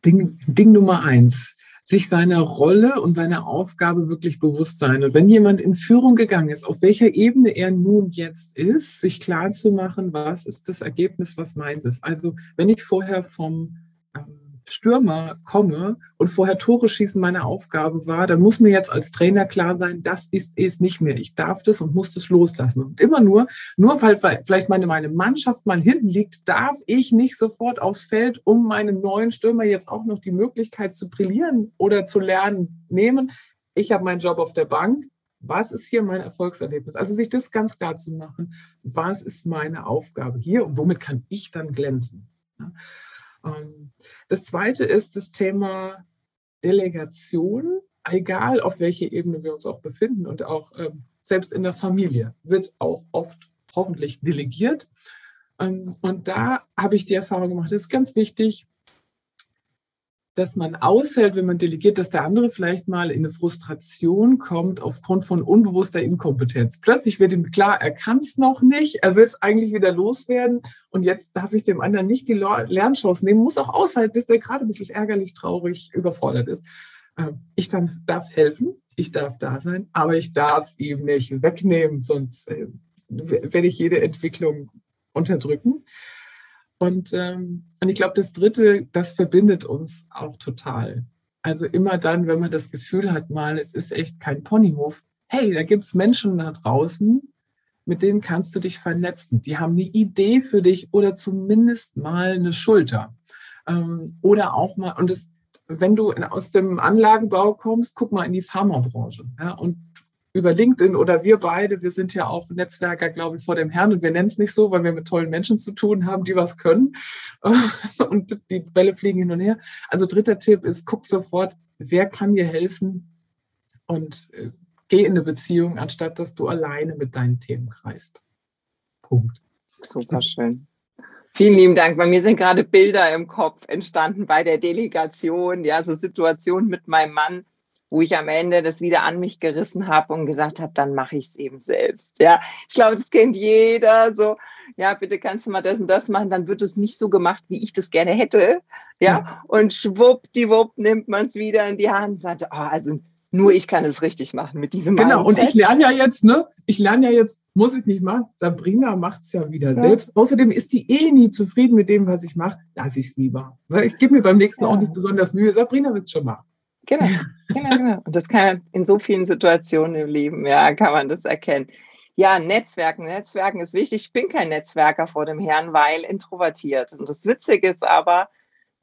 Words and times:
Ding, 0.05 0.37
Ding 0.47 0.71
Nummer 0.71 1.03
eins, 1.03 1.55
sich 1.83 2.07
seiner 2.07 2.39
Rolle 2.39 3.01
und 3.01 3.15
seiner 3.15 3.47
Aufgabe 3.47 4.07
wirklich 4.09 4.39
bewusst 4.39 4.77
sein. 4.79 5.03
Und 5.03 5.13
wenn 5.13 5.27
jemand 5.27 5.59
in 5.59 5.73
Führung 5.73 6.15
gegangen 6.15 6.49
ist, 6.49 6.63
auf 6.63 6.81
welcher 6.81 7.13
Ebene 7.13 7.49
er 7.49 7.71
nun 7.71 8.11
jetzt 8.11 8.55
ist, 8.55 9.01
sich 9.01 9.19
klar 9.19 9.51
zu 9.51 9.71
machen, 9.71 10.13
was 10.13 10.45
ist 10.45 10.69
das 10.69 10.81
Ergebnis, 10.81 11.35
was 11.35 11.55
meins 11.55 11.85
ist. 11.85 12.03
Also 12.03 12.35
wenn 12.57 12.69
ich 12.69 12.83
vorher 12.83 13.23
vom 13.23 13.77
ähm, 14.15 14.48
Stürmer 14.71 15.39
komme 15.43 15.97
und 16.17 16.29
vorher 16.29 16.57
Tore 16.57 16.87
schießen 16.87 17.19
meine 17.19 17.43
Aufgabe 17.43 18.05
war, 18.05 18.27
dann 18.27 18.41
muss 18.41 18.59
mir 18.59 18.69
jetzt 18.69 18.91
als 18.91 19.11
Trainer 19.11 19.45
klar 19.45 19.77
sein, 19.77 20.03
das 20.03 20.27
ist 20.31 20.53
es 20.55 20.79
nicht 20.79 21.01
mehr. 21.01 21.17
Ich 21.17 21.35
darf 21.35 21.63
das 21.63 21.81
und 21.81 21.95
muss 21.95 22.13
das 22.13 22.29
loslassen. 22.29 22.83
Und 22.83 23.01
immer 23.01 23.19
nur, 23.19 23.47
nur 23.77 24.01
weil 24.01 24.17
vielleicht 24.17 24.69
meine, 24.69 24.87
meine 24.87 25.09
Mannschaft 25.09 25.65
mal 25.65 25.81
hinten 25.81 26.09
liegt, 26.09 26.47
darf 26.47 26.77
ich 26.85 27.11
nicht 27.11 27.37
sofort 27.37 27.81
aufs 27.81 28.03
Feld, 28.03 28.41
um 28.45 28.67
meinen 28.67 29.01
neuen 29.01 29.31
Stürmer 29.31 29.63
jetzt 29.63 29.87
auch 29.87 30.05
noch 30.05 30.19
die 30.19 30.31
Möglichkeit 30.31 30.95
zu 30.95 31.09
brillieren 31.09 31.73
oder 31.77 32.05
zu 32.05 32.19
lernen, 32.19 32.85
nehmen. 32.89 33.31
Ich 33.73 33.91
habe 33.91 34.03
meinen 34.03 34.19
Job 34.19 34.39
auf 34.39 34.53
der 34.53 34.65
Bank. 34.65 35.05
Was 35.41 35.71
ist 35.71 35.87
hier 35.87 36.03
mein 36.03 36.19
Erfolgserlebnis? 36.19 36.95
Also 36.95 37.13
sich 37.13 37.29
das 37.29 37.49
ganz 37.51 37.77
klar 37.77 37.95
zu 37.95 38.11
machen, 38.11 38.53
was 38.83 39.21
ist 39.21 39.45
meine 39.45 39.85
Aufgabe 39.85 40.37
hier 40.37 40.65
und 40.65 40.77
womit 40.77 40.99
kann 40.99 41.25
ich 41.29 41.51
dann 41.51 41.71
glänzen? 41.71 42.27
Ähm, 42.59 42.73
das 44.27 44.43
zweite 44.43 44.83
ist 44.83 45.15
das 45.15 45.31
Thema 45.31 46.05
Delegation, 46.63 47.79
egal 48.03 48.59
auf 48.59 48.79
welcher 48.79 49.11
Ebene 49.11 49.43
wir 49.43 49.53
uns 49.53 49.65
auch 49.65 49.79
befinden 49.79 50.25
und 50.25 50.43
auch 50.43 50.71
ähm, 50.77 51.03
selbst 51.21 51.53
in 51.53 51.63
der 51.63 51.73
Familie 51.73 52.33
wird 52.43 52.73
auch 52.79 53.03
oft 53.11 53.49
hoffentlich 53.75 54.19
delegiert. 54.21 54.89
Ähm, 55.59 55.95
und 56.01 56.27
da 56.27 56.63
habe 56.75 56.95
ich 56.95 57.05
die 57.05 57.13
Erfahrung 57.13 57.49
gemacht, 57.49 57.71
es 57.71 57.83
ist 57.83 57.89
ganz 57.89 58.15
wichtig, 58.15 58.67
dass 60.39 60.55
man 60.55 60.77
aushält, 60.77 61.35
wenn 61.35 61.45
man 61.45 61.57
delegiert, 61.57 61.97
dass 61.97 62.09
der 62.09 62.23
andere 62.23 62.49
vielleicht 62.49 62.87
mal 62.87 63.11
in 63.11 63.25
eine 63.25 63.33
Frustration 63.33 64.37
kommt 64.37 64.81
aufgrund 64.81 65.25
von 65.25 65.41
unbewusster 65.41 66.01
Inkompetenz. 66.01 66.79
Plötzlich 66.79 67.19
wird 67.19 67.33
ihm 67.33 67.51
klar, 67.51 67.81
er 67.81 67.91
kann 67.91 68.19
es 68.19 68.37
noch 68.37 68.61
nicht, 68.61 68.99
er 69.03 69.17
will 69.17 69.25
es 69.25 69.41
eigentlich 69.41 69.73
wieder 69.73 69.91
loswerden 69.91 70.61
und 70.91 71.03
jetzt 71.03 71.35
darf 71.35 71.51
ich 71.51 71.65
dem 71.65 71.81
anderen 71.81 72.07
nicht 72.07 72.29
die 72.29 72.35
Lernchance 72.35 73.25
nehmen, 73.25 73.41
muss 73.41 73.57
auch 73.57 73.67
aushalten, 73.67 74.13
dass 74.13 74.27
der 74.27 74.39
gerade 74.39 74.63
ein 74.63 74.69
bisschen 74.69 74.89
ärgerlich, 74.89 75.33
traurig, 75.33 75.91
überfordert 75.93 76.47
ist. 76.47 76.65
Ähm, 77.17 77.39
ich 77.55 77.67
dann 77.67 78.01
darf 78.05 78.29
helfen, 78.29 78.81
ich 78.95 79.11
darf 79.11 79.37
da 79.39 79.59
sein, 79.59 79.89
aber 79.91 80.15
ich 80.15 80.31
darf 80.31 80.67
es 80.67 80.75
ihm 80.77 81.03
nicht 81.03 81.41
wegnehmen, 81.41 82.01
sonst 82.01 82.47
äh, 82.47 82.67
werde 83.09 83.67
ich 83.67 83.77
jede 83.77 84.01
Entwicklung 84.01 84.69
unterdrücken. 85.11 85.83
Und, 86.79 87.13
ähm, 87.13 87.65
und 87.81 87.89
ich 87.89 87.95
glaube, 87.95 88.13
das 88.15 88.31
Dritte, 88.31 88.87
das 88.91 89.11
verbindet 89.11 89.65
uns 89.65 90.05
auch 90.09 90.37
total. 90.37 91.05
Also 91.41 91.65
immer 91.65 91.97
dann, 91.97 92.25
wenn 92.27 92.39
man 92.39 92.51
das 92.51 92.71
Gefühl 92.71 93.11
hat, 93.11 93.29
mal, 93.29 93.57
es 93.57 93.75
ist 93.75 93.91
echt 93.91 94.19
kein 94.19 94.43
Ponyhof, 94.43 95.03
hey, 95.27 95.53
da 95.53 95.63
gibt 95.63 95.83
es 95.83 95.93
Menschen 95.93 96.37
da 96.37 96.51
draußen, 96.51 97.21
mit 97.85 98.01
denen 98.01 98.21
kannst 98.21 98.55
du 98.55 98.59
dich 98.59 98.79
vernetzen. 98.79 99.41
Die 99.41 99.57
haben 99.57 99.73
eine 99.73 99.83
Idee 99.83 100.41
für 100.41 100.61
dich 100.61 100.89
oder 100.91 101.15
zumindest 101.15 101.97
mal 101.97 102.33
eine 102.33 102.53
Schulter. 102.53 103.15
Ähm, 103.67 104.17
oder 104.21 104.55
auch 104.55 104.77
mal, 104.77 104.93
und 104.93 105.09
das, 105.11 105.29
wenn 105.67 105.95
du 105.95 106.13
aus 106.13 106.51
dem 106.51 106.79
Anlagenbau 106.79 107.53
kommst, 107.55 107.95
guck 107.95 108.11
mal 108.11 108.23
in 108.23 108.33
die 108.33 108.41
Pharmabranche. 108.41 109.25
Ja, 109.39 109.51
und 109.51 109.77
über 110.39 110.53
LinkedIn 110.53 110.95
oder 110.95 111.23
wir 111.23 111.37
beide, 111.37 111.81
wir 111.81 111.91
sind 111.91 112.13
ja 112.13 112.27
auch 112.27 112.49
Netzwerker, 112.49 113.09
glaube 113.09 113.37
ich, 113.37 113.43
vor 113.43 113.55
dem 113.55 113.69
Herrn 113.69 113.93
und 113.93 114.01
wir 114.01 114.11
nennen 114.11 114.27
es 114.27 114.37
nicht 114.37 114.53
so, 114.53 114.71
weil 114.71 114.83
wir 114.83 114.93
mit 114.93 115.07
tollen 115.07 115.29
Menschen 115.29 115.57
zu 115.57 115.73
tun 115.73 116.05
haben, 116.05 116.23
die 116.23 116.35
was 116.35 116.57
können 116.57 116.95
und 118.09 118.39
die 118.49 118.59
Bälle 118.59 118.93
fliegen 118.93 119.19
hin 119.19 119.31
und 119.31 119.39
her. 119.39 119.59
Also 119.89 120.05
dritter 120.05 120.39
Tipp 120.39 120.65
ist, 120.65 120.85
guck 120.85 121.05
sofort, 121.05 121.55
wer 121.77 122.07
kann 122.07 122.33
dir 122.33 122.47
helfen 122.47 123.15
und 123.85 124.29
äh, 124.33 124.51
geh 124.87 125.03
in 125.03 125.11
eine 125.11 125.21
Beziehung, 125.21 125.77
anstatt 125.77 126.19
dass 126.19 126.35
du 126.35 126.47
alleine 126.47 126.95
mit 126.95 127.15
deinen 127.15 127.39
Themen 127.39 127.69
kreist. 127.69 128.21
Punkt. 129.01 129.41
Super 129.81 130.21
schön. 130.21 130.67
Vielen 131.35 131.55
lieben 131.55 131.75
Dank. 131.75 131.97
Bei 131.97 132.05
mir 132.05 132.21
sind 132.21 132.37
gerade 132.37 132.63
Bilder 132.63 133.13
im 133.13 133.27
Kopf 133.27 133.65
entstanden 133.67 134.25
bei 134.25 134.43
der 134.43 134.57
Delegation, 134.57 135.63
ja, 135.63 135.83
so 135.83 135.93
Situationen 135.93 136.69
mit 136.69 136.87
meinem 136.87 137.13
Mann, 137.13 137.45
wo 137.89 138.01
ich 138.01 138.17
am 138.17 138.27
Ende 138.27 138.61
das 138.61 138.81
wieder 138.81 139.03
an 139.03 139.19
mich 139.19 139.39
gerissen 139.39 139.87
habe 139.87 140.13
und 140.13 140.25
gesagt 140.25 140.59
habe, 140.59 140.71
dann 140.73 140.93
mache 140.93 141.17
ich 141.17 141.29
es 141.29 141.35
eben 141.35 141.61
selbst. 141.61 142.15
Ja, 142.19 142.39
ich 142.67 142.75
glaube, 142.75 142.95
das 142.95 143.09
kennt 143.09 143.35
jeder. 143.35 144.13
So, 144.13 144.37
ja, 144.77 144.93
bitte 144.93 145.19
kannst 145.19 145.47
du 145.47 145.51
mal 145.51 145.61
das 145.61 145.79
und 145.79 145.89
das 145.89 146.07
machen, 146.07 146.29
dann 146.29 146.47
wird 146.47 146.61
es 146.61 146.77
nicht 146.77 146.97
so 146.97 147.09
gemacht, 147.09 147.43
wie 147.47 147.63
ich 147.63 147.73
das 147.73 147.89
gerne 147.89 148.11
hätte. 148.11 148.61
Ja, 148.99 149.41
und 149.47 149.73
schwuppdiwupp 149.73 150.77
nimmt 150.77 151.07
man 151.07 151.27
es 151.27 151.35
wieder 151.35 151.67
in 151.67 151.77
die 151.77 151.89
Hand 151.89 152.15
und 152.15 152.21
sagt, 152.21 152.43
oh, 152.43 152.47
also 152.51 152.99
nur 153.31 153.51
ich 153.51 153.67
kann 153.67 153.85
es 153.85 154.01
richtig 154.01 154.33
machen 154.33 154.59
mit 154.59 154.73
diesem 154.73 154.95
Genau, 154.95 155.23
Mindset. 155.23 155.43
und 155.43 155.49
ich 155.49 155.53
lerne 155.53 155.83
ja 155.83 155.91
jetzt, 155.91 156.23
ne? 156.23 156.47
Ich 156.65 156.79
lerne 156.79 157.11
ja 157.11 157.11
jetzt, 157.11 157.39
muss 157.53 157.77
ich 157.77 157.85
nicht 157.85 158.01
machen. 158.01 158.25
Sabrina 158.39 158.95
macht 158.95 159.21
es 159.23 159.33
ja 159.33 159.49
wieder 159.51 159.71
ja. 159.71 159.79
selbst. 159.79 160.15
Außerdem 160.15 160.51
ist 160.51 160.73
die 160.73 160.89
eh 160.89 161.11
nie 161.11 161.29
zufrieden 161.29 161.75
mit 161.75 161.89
dem, 161.89 162.07
was 162.07 162.23
ich 162.23 162.35
mache. 162.35 162.57
Lass 162.75 162.97
ich 162.97 163.07
es 163.07 163.17
lieber. 163.17 163.57
Ne? 163.67 163.85
Ich 163.85 163.97
gebe 163.97 164.15
mir 164.15 164.21
beim 164.21 164.37
nächsten 164.37 164.63
ja. 164.63 164.69
auch 164.69 164.79
nicht 164.79 164.93
besonders 164.93 165.33
Mühe. 165.33 165.51
Sabrina 165.51 165.93
wird 165.93 166.05
es 166.05 166.11
schon 166.11 166.25
machen. 166.25 166.45
Genau, 166.89 167.05
genau, 167.49 167.69
genau. 167.69 168.01
Und 168.03 168.15
das 168.15 168.27
kann 168.27 168.45
man 168.45 168.61
in 168.71 168.85
so 168.85 168.97
vielen 168.97 169.27
Situationen 169.27 169.95
im 169.95 170.07
Leben, 170.07 170.45
ja, 170.45 170.73
kann 170.73 170.91
man 170.91 171.07
das 171.07 171.23
erkennen. 171.23 171.67
Ja, 172.15 172.39
Netzwerken. 172.39 173.05
Netzwerken 173.05 173.61
ist 173.61 173.73
wichtig. 173.73 174.05
Ich 174.05 174.11
bin 174.11 174.27
kein 174.27 174.49
Netzwerker 174.49 175.07
vor 175.07 175.25
dem 175.25 175.39
Herrn, 175.39 175.71
weil 175.71 176.01
introvertiert. 176.01 176.91
Und 176.93 177.07
das 177.07 177.25
Witzige 177.25 177.69
ist 177.69 177.87
aber, 177.87 178.27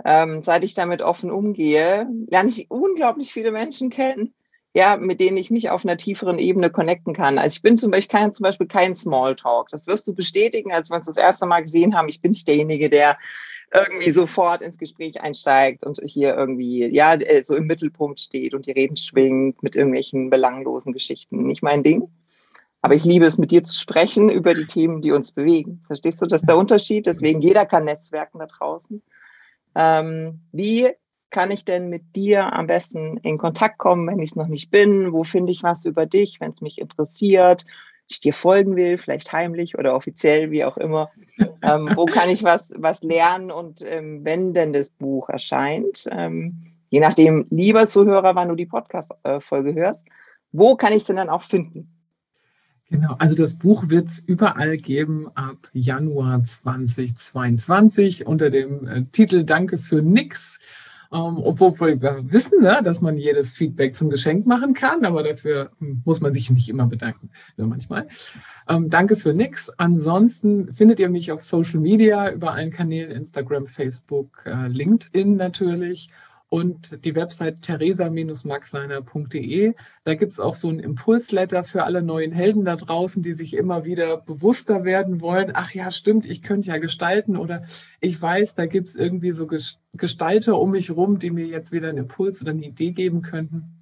ähm, 0.04 0.42
seit 0.42 0.64
ich 0.64 0.74
damit 0.74 1.02
offen 1.02 1.30
umgehe, 1.30 2.08
lerne 2.28 2.48
ich 2.48 2.70
unglaublich 2.70 3.32
viele 3.32 3.50
Menschen 3.50 3.90
kennen, 3.90 4.34
ja, 4.72 4.96
mit 4.96 5.20
denen 5.20 5.36
ich 5.36 5.50
mich 5.50 5.68
auf 5.68 5.84
einer 5.84 5.96
tieferen 5.96 6.38
Ebene 6.38 6.70
connecten 6.70 7.12
kann. 7.12 7.38
Also 7.38 7.56
ich 7.56 7.62
bin 7.62 7.76
zum 7.76 7.90
Beispiel, 7.90 8.18
kein, 8.18 8.34
zum 8.34 8.44
Beispiel 8.44 8.68
kein 8.68 8.94
Smalltalk. 8.94 9.68
Das 9.68 9.86
wirst 9.86 10.06
du 10.06 10.14
bestätigen, 10.14 10.72
als 10.72 10.90
wir 10.90 10.96
uns 10.96 11.06
das 11.06 11.16
erste 11.16 11.46
Mal 11.46 11.60
gesehen 11.60 11.96
haben. 11.96 12.08
Ich 12.08 12.22
bin 12.22 12.30
nicht 12.30 12.46
derjenige, 12.46 12.88
der 12.88 13.18
irgendwie 13.74 14.10
sofort 14.10 14.62
ins 14.62 14.78
Gespräch 14.78 15.20
einsteigt 15.20 15.84
und 15.84 16.00
hier 16.04 16.36
irgendwie, 16.36 16.86
ja, 16.86 17.14
äh, 17.14 17.42
so 17.42 17.56
im 17.56 17.66
Mittelpunkt 17.66 18.20
steht 18.20 18.54
und 18.54 18.66
die 18.66 18.72
Reden 18.72 18.96
schwingt 18.96 19.62
mit 19.62 19.76
irgendwelchen 19.76 20.30
belanglosen 20.30 20.92
Geschichten. 20.92 21.46
Nicht 21.46 21.62
mein 21.62 21.82
Ding. 21.82 22.08
Aber 22.82 22.94
ich 22.94 23.04
liebe 23.04 23.26
es, 23.26 23.38
mit 23.38 23.50
dir 23.50 23.64
zu 23.64 23.74
sprechen 23.74 24.28
über 24.28 24.54
die 24.54 24.66
Themen, 24.66 25.02
die 25.02 25.10
uns 25.10 25.32
bewegen. 25.32 25.82
Verstehst 25.86 26.22
du, 26.22 26.26
das 26.26 26.42
ist 26.42 26.48
der 26.48 26.56
Unterschied? 26.56 27.06
Deswegen 27.06 27.42
jeder 27.42 27.66
kann 27.66 27.84
netzwerken 27.84 28.38
da 28.38 28.46
draußen. 28.46 29.02
Ähm, 29.74 30.40
wie 30.52 30.88
kann 31.30 31.50
ich 31.50 31.64
denn 31.64 31.88
mit 31.88 32.14
dir 32.14 32.52
am 32.52 32.68
besten 32.68 33.18
in 33.18 33.38
Kontakt 33.38 33.78
kommen, 33.78 34.06
wenn 34.06 34.20
ich 34.20 34.30
es 34.30 34.36
noch 34.36 34.46
nicht 34.46 34.70
bin? 34.70 35.12
Wo 35.12 35.24
finde 35.24 35.50
ich 35.50 35.64
was 35.64 35.84
über 35.84 36.06
dich, 36.06 36.40
wenn 36.40 36.52
es 36.52 36.60
mich 36.60 36.80
interessiert? 36.80 37.66
Ich 38.08 38.20
dir 38.20 38.32
folgen 38.32 38.76
will, 38.76 38.98
vielleicht 38.98 39.32
heimlich 39.32 39.78
oder 39.78 39.94
offiziell, 39.94 40.50
wie 40.50 40.64
auch 40.64 40.76
immer. 40.76 41.10
Ähm, 41.62 41.90
wo 41.96 42.06
kann 42.06 42.30
ich 42.30 42.44
was, 42.44 42.72
was 42.76 43.02
lernen? 43.02 43.50
Und 43.50 43.82
ähm, 43.84 44.24
wenn 44.24 44.54
denn 44.54 44.72
das 44.72 44.90
Buch 44.90 45.28
erscheint, 45.28 46.06
ähm, 46.10 46.66
je 46.88 47.00
nachdem, 47.00 47.46
lieber 47.50 47.86
Zuhörer, 47.86 48.34
wann 48.34 48.48
du 48.48 48.54
die 48.54 48.66
Podcast-Folge 48.66 49.74
hörst, 49.74 50.06
wo 50.52 50.76
kann 50.76 50.92
ich 50.92 50.98
es 50.98 51.04
denn 51.04 51.16
dann 51.16 51.28
auch 51.28 51.42
finden? 51.42 51.90
Genau, 52.88 53.16
also 53.18 53.34
das 53.34 53.58
Buch 53.58 53.90
wird 53.90 54.06
es 54.06 54.20
überall 54.20 54.76
geben 54.76 55.28
ab 55.34 55.68
Januar 55.72 56.44
2022 56.44 58.26
unter 58.26 58.48
dem 58.48 58.86
äh, 58.86 59.04
Titel 59.10 59.42
Danke 59.42 59.76
für 59.76 60.02
nix. 60.02 60.60
Ähm, 61.12 61.38
obwohl 61.42 61.78
wir 61.78 62.24
wissen, 62.30 62.62
ne, 62.62 62.80
dass 62.82 63.00
man 63.00 63.16
jedes 63.16 63.52
Feedback 63.52 63.94
zum 63.94 64.10
Geschenk 64.10 64.46
machen 64.46 64.74
kann, 64.74 65.04
aber 65.04 65.22
dafür 65.22 65.70
hm, 65.78 66.02
muss 66.04 66.20
man 66.20 66.34
sich 66.34 66.50
nicht 66.50 66.68
immer 66.68 66.86
bedanken, 66.86 67.30
nur 67.56 67.68
manchmal. 67.68 68.08
Ähm, 68.68 68.90
danke 68.90 69.16
für 69.16 69.32
nix. 69.32 69.70
Ansonsten 69.76 70.72
findet 70.72 70.98
ihr 70.98 71.08
mich 71.08 71.30
auf 71.32 71.44
Social 71.44 71.80
Media 71.80 72.32
über 72.32 72.52
allen 72.52 72.70
Kanälen, 72.70 73.12
Instagram, 73.12 73.66
Facebook, 73.66 74.44
äh, 74.46 74.68
LinkedIn 74.68 75.36
natürlich 75.36 76.08
und 76.48 77.04
die 77.04 77.16
Website 77.16 77.60
theresa-maxseiner.de. 77.62 79.74
Da 80.04 80.14
gibt 80.14 80.32
es 80.32 80.40
auch 80.40 80.54
so 80.54 80.68
ein 80.68 80.78
Impulsletter 80.78 81.64
für 81.64 81.84
alle 81.84 82.02
neuen 82.02 82.32
Helden 82.32 82.64
da 82.64 82.76
draußen, 82.76 83.22
die 83.22 83.34
sich 83.34 83.54
immer 83.54 83.84
wieder 83.84 84.16
bewusster 84.18 84.84
werden 84.84 85.20
wollen. 85.20 85.50
Ach 85.54 85.72
ja, 85.72 85.90
stimmt, 85.90 86.24
ich 86.24 86.42
könnte 86.42 86.68
ja 86.68 86.78
gestalten 86.78 87.36
oder 87.36 87.64
ich 88.00 88.20
weiß, 88.20 88.54
da 88.54 88.66
gibt 88.66 88.88
es 88.88 88.94
irgendwie 88.94 89.32
so 89.32 89.48
Gestalter 89.92 90.60
um 90.60 90.70
mich 90.70 90.90
rum, 90.90 91.18
die 91.18 91.30
mir 91.30 91.46
jetzt 91.46 91.72
wieder 91.72 91.88
einen 91.88 91.98
Impuls 91.98 92.40
oder 92.42 92.52
eine 92.52 92.64
Idee 92.64 92.92
geben 92.92 93.22
könnten. 93.22 93.72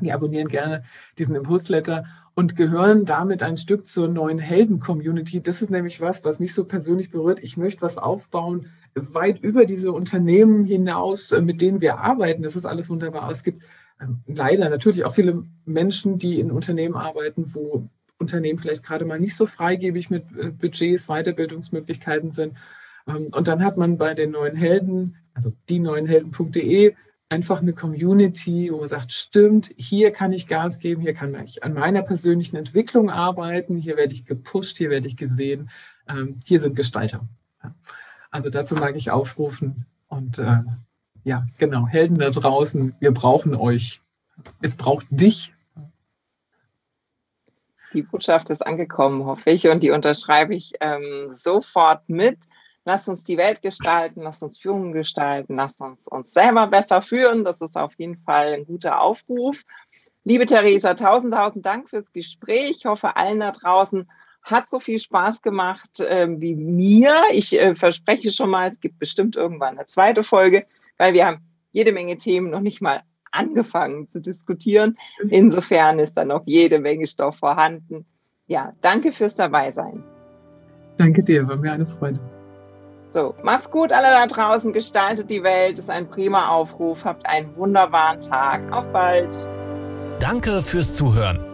Die 0.00 0.12
abonnieren 0.12 0.48
gerne 0.48 0.82
diesen 1.18 1.36
Impulsletter 1.36 2.04
und 2.34 2.56
gehören 2.56 3.04
damit 3.04 3.44
ein 3.44 3.56
Stück 3.56 3.86
zur 3.86 4.08
neuen 4.08 4.38
Helden-Community. 4.38 5.40
Das 5.40 5.62
ist 5.62 5.70
nämlich 5.70 6.00
was, 6.00 6.24
was 6.24 6.40
mich 6.40 6.52
so 6.52 6.64
persönlich 6.64 7.10
berührt. 7.10 7.38
Ich 7.42 7.56
möchte 7.56 7.82
was 7.82 7.96
aufbauen, 7.96 8.72
weit 8.94 9.40
über 9.40 9.64
diese 9.64 9.92
Unternehmen 9.92 10.64
hinaus, 10.64 11.32
äh, 11.32 11.40
mit 11.40 11.60
denen 11.60 11.80
wir 11.80 11.98
arbeiten. 11.98 12.42
Das 12.42 12.56
ist 12.56 12.64
alles 12.64 12.90
wunderbar. 12.90 13.30
Es 13.30 13.42
gibt 13.42 13.64
ähm, 14.00 14.20
leider 14.26 14.68
natürlich 14.70 15.04
auch 15.04 15.14
viele 15.14 15.44
Menschen, 15.64 16.18
die 16.18 16.40
in 16.40 16.50
Unternehmen 16.50 16.94
arbeiten, 16.94 17.54
wo 17.54 17.88
Unternehmen 18.18 18.58
vielleicht 18.58 18.84
gerade 18.84 19.04
mal 19.04 19.20
nicht 19.20 19.36
so 19.36 19.46
freigebig 19.46 20.10
mit 20.10 20.24
äh, 20.38 20.50
Budgets, 20.50 21.08
Weiterbildungsmöglichkeiten 21.08 22.30
sind. 22.30 22.54
Ähm, 23.06 23.28
und 23.32 23.48
dann 23.48 23.64
hat 23.64 23.76
man 23.76 23.98
bei 23.98 24.14
den 24.14 24.30
neuen 24.30 24.56
Helden, 24.56 25.16
also 25.34 25.52
die 25.68 25.78
neuen 25.80 26.06
Helden.de, 26.06 26.94
einfach 27.28 27.60
eine 27.60 27.72
Community, 27.72 28.70
wo 28.70 28.78
man 28.78 28.88
sagt, 28.88 29.12
stimmt, 29.12 29.72
hier 29.76 30.12
kann 30.12 30.32
ich 30.32 30.46
Gas 30.46 30.78
geben, 30.78 31.00
hier 31.00 31.14
kann 31.14 31.34
ich 31.44 31.64
an 31.64 31.74
meiner 31.74 32.02
persönlichen 32.02 32.56
Entwicklung 32.56 33.10
arbeiten, 33.10 33.78
hier 33.78 33.96
werde 33.96 34.12
ich 34.12 34.24
gepusht, 34.24 34.78
hier 34.78 34.90
werde 34.90 35.08
ich 35.08 35.16
gesehen, 35.16 35.70
ähm, 36.08 36.36
hier 36.44 36.60
sind 36.60 36.76
Gestalter. 36.76 37.26
Also 38.34 38.50
dazu 38.50 38.74
mag 38.74 38.96
ich 38.96 39.12
aufrufen 39.12 39.86
und 40.08 40.40
äh, 40.40 40.58
ja, 41.22 41.46
genau, 41.56 41.86
Helden 41.86 42.18
da 42.18 42.30
draußen, 42.30 42.96
wir 42.98 43.14
brauchen 43.14 43.54
euch. 43.54 44.00
Es 44.60 44.74
braucht 44.74 45.06
dich. 45.08 45.54
Die 47.92 48.02
Botschaft 48.02 48.50
ist 48.50 48.66
angekommen, 48.66 49.24
hoffe 49.24 49.50
ich, 49.50 49.68
und 49.68 49.84
die 49.84 49.92
unterschreibe 49.92 50.52
ich 50.52 50.72
ähm, 50.80 51.28
sofort 51.30 52.08
mit. 52.08 52.38
Lasst 52.84 53.08
uns 53.08 53.22
die 53.22 53.38
Welt 53.38 53.62
gestalten, 53.62 54.22
lasst 54.22 54.42
uns 54.42 54.58
Führung 54.58 54.90
gestalten, 54.90 55.54
lasst 55.54 55.80
uns 55.80 56.08
uns 56.08 56.32
selber 56.32 56.66
besser 56.66 57.02
führen. 57.02 57.44
Das 57.44 57.60
ist 57.60 57.76
auf 57.76 57.92
jeden 57.98 58.16
Fall 58.16 58.54
ein 58.54 58.66
guter 58.66 59.00
Aufruf. 59.00 59.62
Liebe 60.24 60.46
Theresa, 60.46 60.94
tausend, 60.94 61.34
tausend 61.34 61.64
Dank 61.64 61.88
fürs 61.88 62.10
Gespräch. 62.10 62.78
Ich 62.78 62.86
hoffe, 62.86 63.14
allen 63.14 63.38
da 63.38 63.52
draußen 63.52 64.10
hat 64.44 64.68
so 64.68 64.78
viel 64.78 64.98
Spaß 64.98 65.42
gemacht 65.42 66.00
äh, 66.00 66.28
wie 66.38 66.54
mir. 66.54 67.24
Ich 67.32 67.58
äh, 67.58 67.74
verspreche 67.74 68.30
schon 68.30 68.50
mal, 68.50 68.70
es 68.70 68.80
gibt 68.80 68.98
bestimmt 68.98 69.36
irgendwann 69.36 69.78
eine 69.78 69.86
zweite 69.86 70.22
Folge, 70.22 70.66
weil 70.98 71.14
wir 71.14 71.26
haben 71.26 71.38
jede 71.72 71.92
Menge 71.92 72.16
Themen 72.18 72.50
noch 72.50 72.60
nicht 72.60 72.80
mal 72.80 73.02
angefangen 73.32 74.08
zu 74.08 74.20
diskutieren. 74.20 74.96
Insofern 75.28 75.98
ist 75.98 76.14
da 76.14 76.24
noch 76.24 76.42
jede 76.46 76.78
Menge 76.78 77.06
Stoff 77.06 77.36
vorhanden. 77.36 78.06
Ja, 78.46 78.74
danke 78.80 79.10
fürs 79.10 79.34
Dabeisein. 79.34 80.04
Danke 80.98 81.24
dir, 81.24 81.48
war 81.48 81.56
mir 81.56 81.72
eine 81.72 81.86
Freude. 81.86 82.20
So, 83.10 83.34
macht's 83.42 83.70
gut, 83.70 83.92
alle 83.92 84.08
da 84.08 84.26
draußen. 84.26 84.72
Gestaltet 84.72 85.30
die 85.30 85.42
Welt. 85.42 85.78
Ist 85.78 85.88
ein 85.88 86.08
prima 86.08 86.48
Aufruf. 86.48 87.04
Habt 87.04 87.24
einen 87.26 87.56
wunderbaren 87.56 88.20
Tag. 88.20 88.72
Auf 88.72 88.86
bald. 88.92 89.36
Danke 90.18 90.62
fürs 90.62 90.94
Zuhören. 90.94 91.53